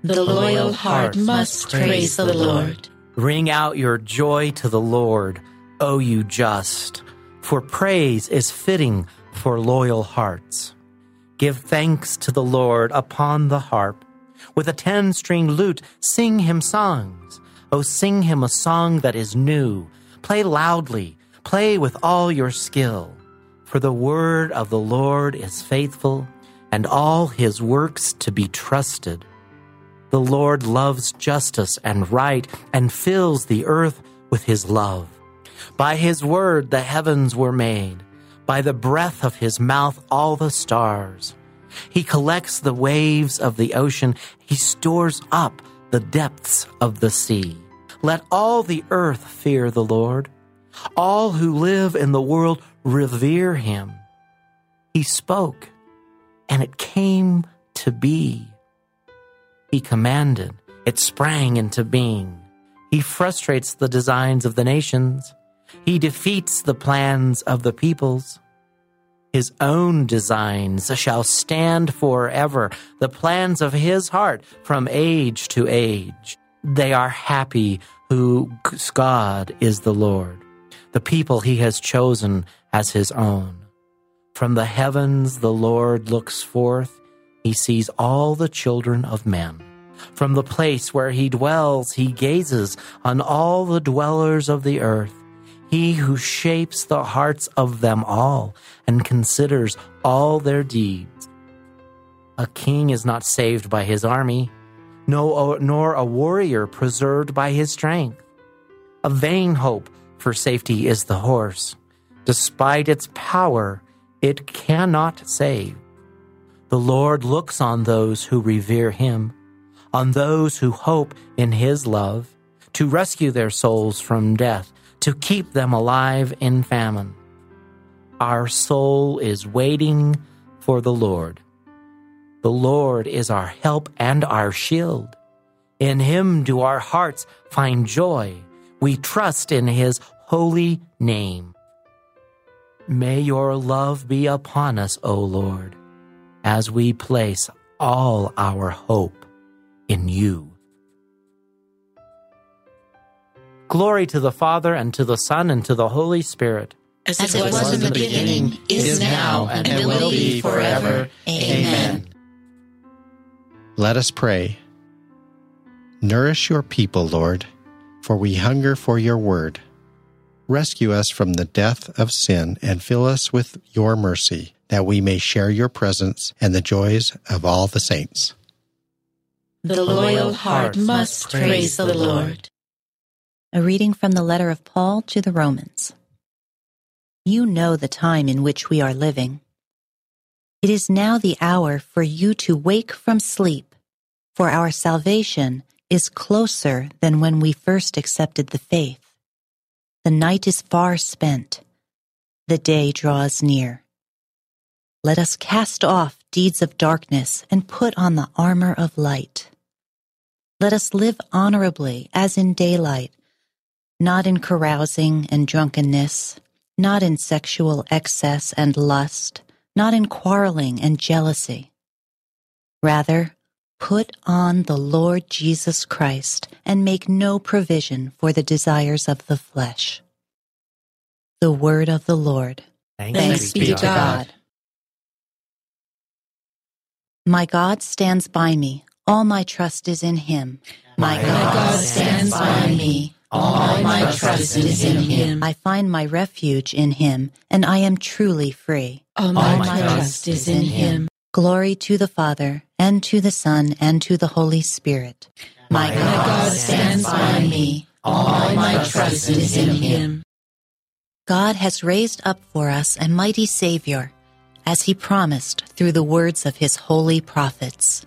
The 0.02 0.22
loyal 0.22 0.72
heart 0.72 1.16
must 1.16 1.70
praise 1.70 2.16
the 2.16 2.34
Lord. 2.34 2.88
Ring 3.14 3.48
out 3.48 3.78
your 3.78 3.96
joy 3.96 4.50
to 4.52 4.68
the 4.68 4.80
Lord, 4.80 5.40
O 5.80 5.98
you 5.98 6.24
just, 6.24 7.02
for 7.42 7.60
praise 7.60 8.28
is 8.28 8.50
fitting 8.50 9.06
for 9.32 9.60
loyal 9.60 10.02
hearts. 10.02 10.74
Give 11.36 11.58
thanks 11.58 12.16
to 12.18 12.32
the 12.32 12.42
Lord 12.42 12.90
upon 12.92 13.48
the 13.48 13.58
harp. 13.58 14.02
With 14.54 14.68
a 14.68 14.72
ten 14.72 15.12
string 15.12 15.50
lute, 15.50 15.82
sing 16.00 16.38
him 16.38 16.62
songs. 16.62 17.40
O 17.72 17.82
sing 17.82 18.22
him 18.22 18.42
a 18.42 18.48
song 18.48 19.00
that 19.00 19.14
is 19.14 19.36
new. 19.36 19.86
Play 20.22 20.42
loudly, 20.42 21.18
play 21.44 21.76
with 21.76 21.96
all 22.02 22.32
your 22.32 22.50
skill. 22.50 23.14
For 23.64 23.78
the 23.78 23.92
word 23.92 24.52
of 24.52 24.70
the 24.70 24.78
Lord 24.78 25.34
is 25.34 25.60
faithful, 25.60 26.26
and 26.72 26.86
all 26.86 27.26
his 27.26 27.60
works 27.60 28.14
to 28.14 28.32
be 28.32 28.48
trusted. 28.48 29.26
The 30.08 30.20
Lord 30.20 30.64
loves 30.64 31.12
justice 31.12 31.78
and 31.84 32.10
right, 32.10 32.46
and 32.72 32.90
fills 32.90 33.44
the 33.44 33.66
earth 33.66 34.00
with 34.30 34.44
his 34.44 34.70
love. 34.70 35.08
By 35.76 35.96
his 35.96 36.24
word 36.24 36.70
the 36.70 36.80
heavens 36.80 37.34
were 37.34 37.52
made, 37.52 38.02
by 38.46 38.62
the 38.62 38.74
breath 38.74 39.24
of 39.24 39.36
his 39.36 39.58
mouth 39.58 40.02
all 40.10 40.36
the 40.36 40.50
stars. 40.50 41.34
He 41.90 42.02
collects 42.02 42.60
the 42.60 42.74
waves 42.74 43.38
of 43.38 43.56
the 43.56 43.74
ocean, 43.74 44.14
he 44.38 44.54
stores 44.54 45.20
up 45.32 45.62
the 45.90 46.00
depths 46.00 46.66
of 46.80 47.00
the 47.00 47.10
sea. 47.10 47.56
Let 48.02 48.22
all 48.30 48.62
the 48.62 48.84
earth 48.90 49.26
fear 49.26 49.70
the 49.70 49.84
Lord. 49.84 50.28
All 50.96 51.32
who 51.32 51.54
live 51.54 51.96
in 51.96 52.12
the 52.12 52.20
world 52.20 52.62
revere 52.84 53.54
him. 53.54 53.92
He 54.92 55.02
spoke, 55.02 55.70
and 56.48 56.62
it 56.62 56.76
came 56.76 57.44
to 57.74 57.92
be. 57.92 58.46
He 59.70 59.80
commanded, 59.80 60.54
it 60.86 60.98
sprang 60.98 61.56
into 61.56 61.84
being. 61.84 62.40
He 62.90 63.00
frustrates 63.00 63.74
the 63.74 63.88
designs 63.88 64.44
of 64.44 64.54
the 64.54 64.64
nations. 64.64 65.34
He 65.84 65.98
defeats 65.98 66.62
the 66.62 66.74
plans 66.74 67.42
of 67.42 67.62
the 67.62 67.72
peoples. 67.72 68.38
His 69.32 69.52
own 69.60 70.06
designs 70.06 70.90
shall 70.96 71.22
stand 71.22 71.92
forever, 71.92 72.70
the 73.00 73.08
plans 73.08 73.60
of 73.60 73.72
his 73.72 74.08
heart 74.08 74.42
from 74.62 74.88
age 74.90 75.48
to 75.48 75.68
age. 75.68 76.38
They 76.64 76.92
are 76.92 77.10
happy 77.10 77.80
whose 78.08 78.90
God 78.92 79.54
is 79.60 79.80
the 79.80 79.94
Lord, 79.94 80.42
the 80.92 81.00
people 81.00 81.40
he 81.40 81.56
has 81.56 81.80
chosen 81.80 82.46
as 82.72 82.90
his 82.90 83.12
own. 83.12 83.58
From 84.34 84.54
the 84.54 84.64
heavens 84.64 85.40
the 85.40 85.52
Lord 85.52 86.10
looks 86.10 86.42
forth, 86.42 87.00
he 87.42 87.52
sees 87.52 87.88
all 87.98 88.34
the 88.34 88.48
children 88.48 89.04
of 89.04 89.26
men. 89.26 89.62
From 90.14 90.34
the 90.34 90.42
place 90.42 90.92
where 90.92 91.10
he 91.10 91.28
dwells, 91.28 91.92
he 91.92 92.12
gazes 92.12 92.76
on 93.04 93.20
all 93.20 93.64
the 93.64 93.80
dwellers 93.80 94.48
of 94.48 94.62
the 94.62 94.80
earth. 94.80 95.14
He 95.70 95.94
who 95.94 96.16
shapes 96.16 96.84
the 96.84 97.02
hearts 97.02 97.48
of 97.56 97.80
them 97.80 98.04
all 98.04 98.54
and 98.86 99.04
considers 99.04 99.76
all 100.04 100.38
their 100.38 100.62
deeds. 100.62 101.28
A 102.38 102.46
king 102.48 102.90
is 102.90 103.04
not 103.04 103.24
saved 103.24 103.68
by 103.68 103.84
his 103.84 104.04
army, 104.04 104.50
no, 105.06 105.34
uh, 105.34 105.58
nor 105.60 105.94
a 105.94 106.04
warrior 106.04 106.66
preserved 106.66 107.34
by 107.34 107.52
his 107.52 107.72
strength. 107.72 108.22
A 109.04 109.10
vain 109.10 109.54
hope 109.54 109.88
for 110.18 110.32
safety 110.32 110.86
is 110.86 111.04
the 111.04 111.18
horse. 111.18 111.76
Despite 112.24 112.88
its 112.88 113.08
power, 113.14 113.82
it 114.20 114.46
cannot 114.46 115.28
save. 115.28 115.76
The 116.68 116.78
Lord 116.78 117.24
looks 117.24 117.60
on 117.60 117.84
those 117.84 118.24
who 118.24 118.40
revere 118.40 118.90
him, 118.90 119.32
on 119.94 120.12
those 120.12 120.58
who 120.58 120.72
hope 120.72 121.14
in 121.36 121.52
his 121.52 121.86
love, 121.86 122.34
to 122.72 122.88
rescue 122.88 123.30
their 123.30 123.50
souls 123.50 124.00
from 124.00 124.36
death 124.36 124.72
to 125.00 125.14
keep 125.14 125.52
them 125.52 125.72
alive 125.72 126.34
in 126.40 126.62
famine. 126.62 127.14
Our 128.20 128.48
soul 128.48 129.18
is 129.18 129.46
waiting 129.46 130.16
for 130.60 130.80
the 130.80 130.92
Lord. 130.92 131.40
The 132.42 132.50
Lord 132.50 133.06
is 133.06 133.30
our 133.30 133.46
help 133.46 133.88
and 133.98 134.24
our 134.24 134.52
shield. 134.52 135.14
In 135.78 136.00
him 136.00 136.44
do 136.44 136.60
our 136.60 136.78
hearts 136.78 137.26
find 137.50 137.86
joy. 137.86 138.34
We 138.80 138.96
trust 138.96 139.52
in 139.52 139.66
his 139.66 140.00
holy 140.26 140.80
name. 140.98 141.54
May 142.88 143.20
your 143.20 143.56
love 143.56 144.06
be 144.06 144.26
upon 144.26 144.78
us, 144.78 144.98
O 145.02 145.20
Lord, 145.20 145.74
as 146.44 146.70
we 146.70 146.92
place 146.92 147.50
all 147.78 148.32
our 148.36 148.70
hope 148.70 149.26
in 149.88 150.08
you. 150.08 150.55
Glory 153.68 154.06
to 154.06 154.20
the 154.20 154.32
Father, 154.32 154.74
and 154.74 154.94
to 154.94 155.04
the 155.04 155.16
Son, 155.16 155.50
and 155.50 155.64
to 155.64 155.74
the 155.74 155.88
Holy 155.88 156.22
Spirit. 156.22 156.74
As, 157.04 157.20
As 157.20 157.34
it 157.34 157.44
was, 157.44 157.52
was 157.52 157.74
in 157.74 157.80
the 157.80 157.90
beginning, 157.90 158.50
beginning 158.50 158.66
is 158.68 159.00
now, 159.00 159.48
and, 159.50 159.66
and 159.66 159.86
will 159.86 160.10
be 160.10 160.40
forever. 160.40 161.08
Amen. 161.28 162.08
Let 163.76 163.96
us 163.96 164.10
pray. 164.10 164.58
Nourish 166.00 166.48
your 166.48 166.62
people, 166.62 167.06
Lord, 167.06 167.46
for 168.02 168.16
we 168.16 168.36
hunger 168.36 168.76
for 168.76 168.98
your 168.98 169.18
word. 169.18 169.60
Rescue 170.48 170.92
us 170.92 171.10
from 171.10 171.34
the 171.34 171.44
death 171.44 171.88
of 171.98 172.12
sin 172.12 172.58
and 172.62 172.82
fill 172.82 173.04
us 173.04 173.32
with 173.32 173.58
your 173.72 173.96
mercy, 173.96 174.54
that 174.68 174.86
we 174.86 175.00
may 175.00 175.18
share 175.18 175.50
your 175.50 175.68
presence 175.68 176.32
and 176.40 176.54
the 176.54 176.60
joys 176.60 177.16
of 177.28 177.44
all 177.44 177.66
the 177.66 177.80
saints. 177.80 178.34
The 179.64 179.82
loyal 179.84 180.32
heart 180.32 180.76
must 180.76 181.30
praise 181.30 181.76
the 181.76 181.92
Lord. 181.92 182.48
A 183.56 183.62
reading 183.62 183.94
from 183.94 184.12
the 184.12 184.22
letter 184.22 184.50
of 184.50 184.64
Paul 184.64 185.00
to 185.00 185.22
the 185.22 185.32
Romans. 185.32 185.94
You 187.24 187.46
know 187.46 187.74
the 187.74 187.88
time 187.88 188.28
in 188.28 188.42
which 188.42 188.68
we 188.68 188.82
are 188.82 188.92
living. 188.92 189.40
It 190.60 190.68
is 190.68 190.90
now 190.90 191.16
the 191.16 191.38
hour 191.40 191.78
for 191.78 192.02
you 192.02 192.34
to 192.34 192.54
wake 192.54 192.92
from 192.92 193.18
sleep, 193.18 193.74
for 194.34 194.50
our 194.50 194.70
salvation 194.70 195.62
is 195.88 196.10
closer 196.10 196.90
than 197.00 197.18
when 197.18 197.40
we 197.40 197.52
first 197.52 197.96
accepted 197.96 198.48
the 198.48 198.58
faith. 198.58 199.16
The 200.04 200.10
night 200.10 200.46
is 200.46 200.60
far 200.60 200.98
spent, 200.98 201.62
the 202.48 202.58
day 202.58 202.92
draws 202.92 203.42
near. 203.42 203.82
Let 205.02 205.18
us 205.18 205.34
cast 205.34 205.82
off 205.82 206.18
deeds 206.30 206.60
of 206.60 206.76
darkness 206.76 207.46
and 207.50 207.66
put 207.66 207.94
on 207.96 208.16
the 208.16 208.28
armor 208.36 208.74
of 208.74 208.98
light. 208.98 209.48
Let 210.60 210.74
us 210.74 210.92
live 210.92 211.18
honorably 211.32 212.10
as 212.12 212.36
in 212.36 212.52
daylight, 212.52 213.12
not 213.98 214.26
in 214.26 214.38
carousing 214.38 215.26
and 215.30 215.46
drunkenness, 215.46 216.38
not 216.76 217.02
in 217.02 217.16
sexual 217.16 217.84
excess 217.90 218.52
and 218.52 218.76
lust, 218.76 219.42
not 219.74 219.94
in 219.94 220.06
quarreling 220.06 220.80
and 220.80 220.98
jealousy. 220.98 221.72
Rather, 222.82 223.34
put 223.80 224.16
on 224.26 224.64
the 224.64 224.76
Lord 224.76 225.28
Jesus 225.30 225.84
Christ 225.84 226.48
and 226.64 226.84
make 226.84 227.08
no 227.08 227.38
provision 227.38 228.12
for 228.18 228.32
the 228.32 228.42
desires 228.42 229.08
of 229.08 229.26
the 229.26 229.36
flesh. 229.36 230.02
The 231.40 231.52
word 231.52 231.88
of 231.88 232.06
the 232.06 232.16
Lord. 232.16 232.64
Thanks, 232.98 233.18
Thanks 233.18 233.52
be 233.52 233.66
to 233.66 233.72
God. 233.72 233.82
God. 233.82 234.32
My 237.26 237.44
God 237.44 237.82
stands 237.82 238.28
by 238.28 238.56
me. 238.56 238.84
All 239.06 239.24
my 239.24 239.42
trust 239.42 239.88
is 239.88 240.02
in 240.02 240.16
him. 240.16 240.60
My, 240.96 241.20
God, 241.20 241.78
stands 241.80 242.30
by 242.30 242.68
me. 242.68 243.15
All 243.30 243.82
my 243.82 244.12
trust 244.12 244.56
is 244.56 244.84
in 244.84 245.02
him. 245.02 245.42
I 245.42 245.52
find 245.52 245.90
my 245.90 246.06
refuge 246.06 246.72
in 246.72 246.92
him, 246.92 247.32
and 247.50 247.64
I 247.64 247.78
am 247.78 247.96
truly 247.96 248.52
free. 248.52 249.04
All 249.16 249.32
my, 249.32 249.58
my 249.58 249.80
trust 249.80 250.28
is 250.28 250.46
in 250.46 250.62
him. 250.62 251.08
Glory 251.32 251.74
to 251.74 251.98
the 251.98 252.08
Father, 252.08 252.62
and 252.78 253.02
to 253.02 253.20
the 253.20 253.30
Son, 253.32 253.74
and 253.80 254.00
to 254.02 254.16
the 254.16 254.28
Holy 254.28 254.62
Spirit. 254.62 255.28
My 255.70 255.92
God 255.92 256.52
stands 256.52 257.04
by 257.04 257.40
me. 257.40 257.88
All 258.04 258.54
my 258.54 258.84
trust 258.84 259.28
is 259.28 259.56
in 259.56 259.70
him. 259.70 260.22
God 261.26 261.56
has 261.56 261.82
raised 261.82 262.22
up 262.24 262.38
for 262.52 262.70
us 262.70 262.96
a 263.00 263.08
mighty 263.08 263.46
Savior, 263.46 264.12
as 264.64 264.82
he 264.82 264.94
promised 264.94 265.64
through 265.66 265.92
the 265.92 266.02
words 266.02 266.46
of 266.46 266.56
his 266.58 266.76
holy 266.76 267.20
prophets. 267.20 268.06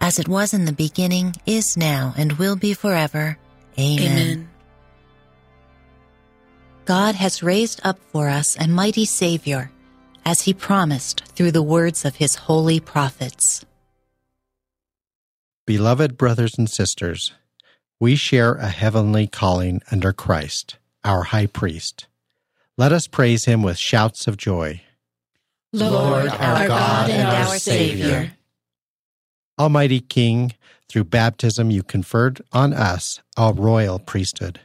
As 0.00 0.18
it 0.18 0.28
was 0.28 0.54
in 0.54 0.64
the 0.64 0.72
beginning, 0.72 1.34
is 1.44 1.76
now, 1.76 2.14
and 2.16 2.32
will 2.32 2.56
be 2.56 2.74
forever. 2.74 3.38
Amen. 3.78 4.06
Amen. 4.06 4.48
God 6.86 7.14
has 7.14 7.42
raised 7.42 7.80
up 7.84 7.98
for 8.10 8.28
us 8.28 8.56
a 8.58 8.66
mighty 8.66 9.04
Savior, 9.04 9.70
as 10.24 10.42
he 10.42 10.54
promised 10.54 11.24
through 11.26 11.52
the 11.52 11.62
words 11.62 12.04
of 12.04 12.16
his 12.16 12.34
holy 12.34 12.80
prophets. 12.80 13.64
Beloved 15.66 16.16
brothers 16.16 16.58
and 16.58 16.68
sisters, 16.68 17.32
we 18.00 18.16
share 18.16 18.54
a 18.54 18.68
heavenly 18.68 19.26
calling 19.26 19.82
under 19.92 20.12
Christ, 20.12 20.78
our 21.04 21.24
high 21.24 21.46
priest. 21.46 22.06
Let 22.76 22.92
us 22.92 23.06
praise 23.06 23.44
him 23.44 23.62
with 23.62 23.76
shouts 23.76 24.26
of 24.26 24.38
joy. 24.38 24.80
Lord, 25.72 26.28
our 26.28 26.66
God 26.66 27.10
and 27.10 27.28
our 27.28 27.58
Savior. 27.58 28.32
Almighty 29.60 30.00
King, 30.00 30.54
through 30.88 31.04
baptism 31.04 31.70
you 31.70 31.82
conferred 31.82 32.40
on 32.50 32.72
us 32.72 33.20
a 33.36 33.52
royal 33.52 33.98
priesthood. 33.98 34.58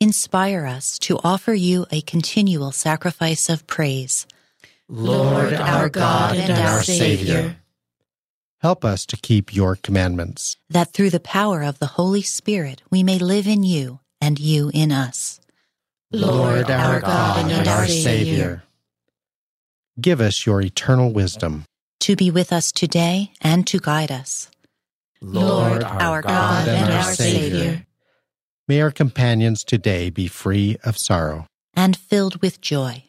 Inspire 0.00 0.64
us 0.64 0.98
to 1.00 1.18
offer 1.22 1.52
you 1.52 1.84
a 1.90 2.00
continual 2.00 2.72
sacrifice 2.72 3.50
of 3.50 3.66
praise. 3.66 4.26
Lord, 4.88 5.52
our 5.52 5.90
God 5.90 6.36
and 6.36 6.50
our 6.50 6.82
Savior. 6.82 7.58
Help 8.62 8.86
us 8.86 9.04
to 9.04 9.18
keep 9.18 9.54
your 9.54 9.76
commandments. 9.76 10.56
That 10.70 10.94
through 10.94 11.10
the 11.10 11.20
power 11.20 11.62
of 11.62 11.78
the 11.78 11.98
Holy 12.00 12.22
Spirit 12.22 12.80
we 12.90 13.02
may 13.02 13.18
live 13.18 13.46
in 13.46 13.64
you 13.64 14.00
and 14.18 14.38
you 14.38 14.70
in 14.72 14.92
us. 14.92 15.40
Lord, 16.10 16.70
our 16.70 17.00
God 17.00 17.52
and 17.52 17.68
our 17.68 17.86
Savior. 17.86 18.62
Give 20.00 20.22
us 20.22 20.46
your 20.46 20.62
eternal 20.62 21.12
wisdom. 21.12 21.66
To 22.08 22.16
be 22.16 22.30
with 22.30 22.54
us 22.54 22.72
today 22.72 23.32
and 23.42 23.66
to 23.66 23.78
guide 23.78 24.10
us. 24.10 24.50
Lord, 25.20 25.84
our 25.84 26.22
God 26.22 26.66
and 26.66 26.90
our 26.90 27.12
Savior. 27.12 27.84
May 28.66 28.80
our 28.80 28.90
companions 28.90 29.62
today 29.62 30.08
be 30.08 30.26
free 30.26 30.78
of 30.84 30.96
sorrow 30.96 31.44
and 31.74 31.98
filled 31.98 32.40
with 32.40 32.62
joy. 32.62 33.04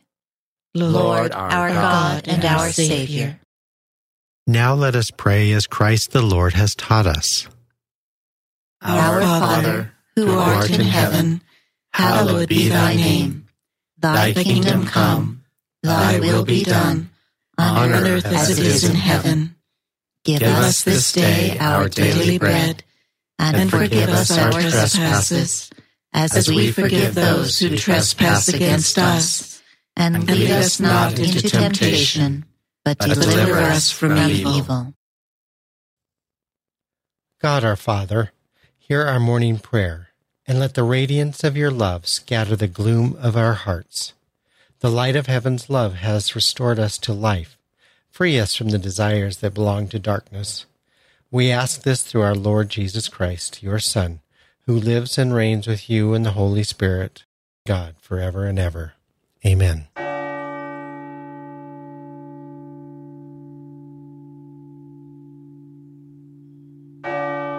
Lord, 0.76 1.32
our, 1.32 1.50
our 1.50 1.70
God, 1.70 2.26
God 2.26 2.28
and 2.28 2.44
our 2.44 2.74
Savior. 2.74 3.40
Now 4.46 4.74
let 4.74 4.98
us 4.98 5.12
pray 5.16 5.54
as 5.54 5.66
Christ 5.66 6.12
the 6.12 6.22
Lord 6.22 6.52
has 6.56 6.76
taught 6.76 7.08
us. 7.08 7.48
Our 8.82 9.22
Father, 9.22 9.94
who 10.18 10.30
art 10.30 10.72
in 10.72 10.82
heaven, 10.82 11.42
hallowed 11.94 12.50
be 12.50 12.68
thy 12.68 12.96
name. 12.96 13.48
Thy 13.98 14.34
kingdom 14.34 14.86
come, 14.86 15.46
thy 15.84 16.20
will 16.20 16.44
be 16.44 16.66
done, 16.66 17.09
on 17.60 17.92
earth 17.92 18.26
as 18.26 18.58
it 18.58 18.66
is 18.66 18.84
in 18.84 18.96
heaven. 18.96 19.56
Give 20.24 20.42
us 20.44 20.84
this 20.84 21.12
day 21.12 21.58
our 21.60 21.90
daily 21.90 22.38
bread 22.38 22.84
and 23.38 23.70
forgive 23.70 24.10
us 24.10 24.38
our 24.38 24.52
trespasses, 24.52 25.70
as 26.14 26.50
we 26.50 26.72
forgive 26.72 27.16
those 27.16 27.60
who 27.60 27.78
trespass 27.78 28.50
against 28.50 28.98
us. 28.98 29.62
And 29.96 30.28
lead 30.28 30.52
us 30.52 30.80
not 30.80 31.20
into 31.20 31.42
temptation, 31.42 32.46
but 32.86 33.00
deliver 33.00 33.58
us 33.58 33.92
from 33.92 34.18
evil. 34.18 34.94
God 37.42 37.64
our 37.64 37.76
Father, 37.76 38.32
hear 38.78 39.02
our 39.04 39.20
morning 39.20 39.60
prayer, 39.60 40.10
and 40.46 40.60
let 40.60 40.74
the 40.74 40.84
radiance 40.84 41.44
of 41.44 41.58
your 41.58 41.72
love 41.72 42.08
scatter 42.08 42.56
the 42.56 42.68
gloom 42.68 43.18
of 43.20 43.36
our 43.36 43.54
hearts. 43.54 44.14
The 44.82 44.90
light 44.90 45.18
of 45.18 45.28
heaven's 45.28 45.70
love 45.70 45.96
has 45.96 46.36
restored 46.36 46.80
us 46.80 46.98
to 47.00 47.12
life. 47.12 47.58
Free 48.10 48.40
us 48.40 48.56
from 48.56 48.70
the 48.70 48.78
desires 48.78 49.38
that 49.38 49.54
belong 49.54 49.90
to 49.90 50.00
darkness. 50.00 50.66
We 51.30 51.52
ask 51.52 51.84
this 51.84 52.02
through 52.02 52.22
our 52.22 52.34
Lord 52.34 52.70
Jesus 52.70 53.10
Christ, 53.10 53.62
your 53.62 53.80
Son, 53.80 54.22
who 54.68 54.80
lives 54.80 55.18
and 55.18 55.34
reigns 55.34 55.68
with 55.68 55.90
you 55.90 56.14
in 56.14 56.24
the 56.24 56.32
Holy 56.32 56.64
Spirit, 56.64 57.26
God, 57.68 57.96
forever 58.00 58.46
and 58.46 58.58
ever. 58.58 58.94
Amen. 59.46 59.88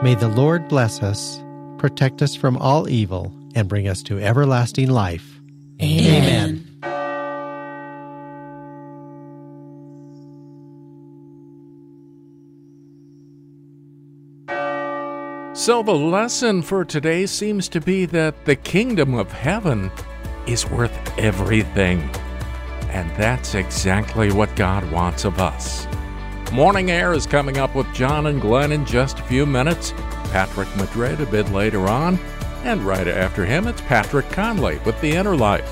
May 0.02 0.14
the 0.14 0.32
Lord 0.34 0.68
bless 0.68 1.02
us, 1.02 1.44
protect 1.76 2.22
us 2.22 2.34
from 2.34 2.56
all 2.56 2.88
evil, 2.88 3.30
and 3.54 3.68
bring 3.68 3.88
us 3.88 4.02
to 4.04 4.18
everlasting 4.18 4.88
life. 4.88 5.38
Amen. 5.82 6.69
So, 15.61 15.82
the 15.82 15.92
lesson 15.92 16.62
for 16.62 16.86
today 16.86 17.26
seems 17.26 17.68
to 17.68 17.82
be 17.82 18.06
that 18.06 18.46
the 18.46 18.56
kingdom 18.56 19.12
of 19.12 19.30
heaven 19.30 19.92
is 20.46 20.64
worth 20.64 21.18
everything. 21.18 22.00
And 22.88 23.14
that's 23.14 23.54
exactly 23.54 24.32
what 24.32 24.56
God 24.56 24.90
wants 24.90 25.26
of 25.26 25.38
us. 25.38 25.86
Morning 26.50 26.90
Air 26.90 27.12
is 27.12 27.26
coming 27.26 27.58
up 27.58 27.74
with 27.74 27.92
John 27.92 28.28
and 28.28 28.40
Glenn 28.40 28.72
in 28.72 28.86
just 28.86 29.18
a 29.18 29.22
few 29.24 29.44
minutes. 29.44 29.92
Patrick 30.32 30.74
Madrid 30.78 31.20
a 31.20 31.26
bit 31.26 31.50
later 31.50 31.88
on. 31.88 32.18
And 32.64 32.80
right 32.82 33.06
after 33.06 33.44
him, 33.44 33.66
it's 33.66 33.82
Patrick 33.82 34.30
Conley 34.30 34.78
with 34.86 34.98
The 35.02 35.12
Inner 35.12 35.36
Life. 35.36 35.70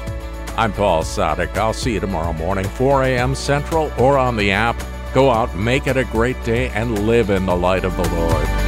I'm 0.58 0.74
Paul 0.74 1.02
Sadek. 1.02 1.56
I'll 1.56 1.72
see 1.72 1.94
you 1.94 2.00
tomorrow 2.00 2.34
morning, 2.34 2.66
4 2.66 3.04
a.m. 3.04 3.34
Central 3.34 3.90
or 3.98 4.18
on 4.18 4.36
the 4.36 4.50
app. 4.50 4.76
Go 5.14 5.30
out, 5.30 5.56
make 5.56 5.86
it 5.86 5.96
a 5.96 6.04
great 6.04 6.44
day, 6.44 6.68
and 6.68 7.06
live 7.06 7.30
in 7.30 7.46
the 7.46 7.56
light 7.56 7.86
of 7.86 7.96
the 7.96 8.06
Lord. 8.14 8.67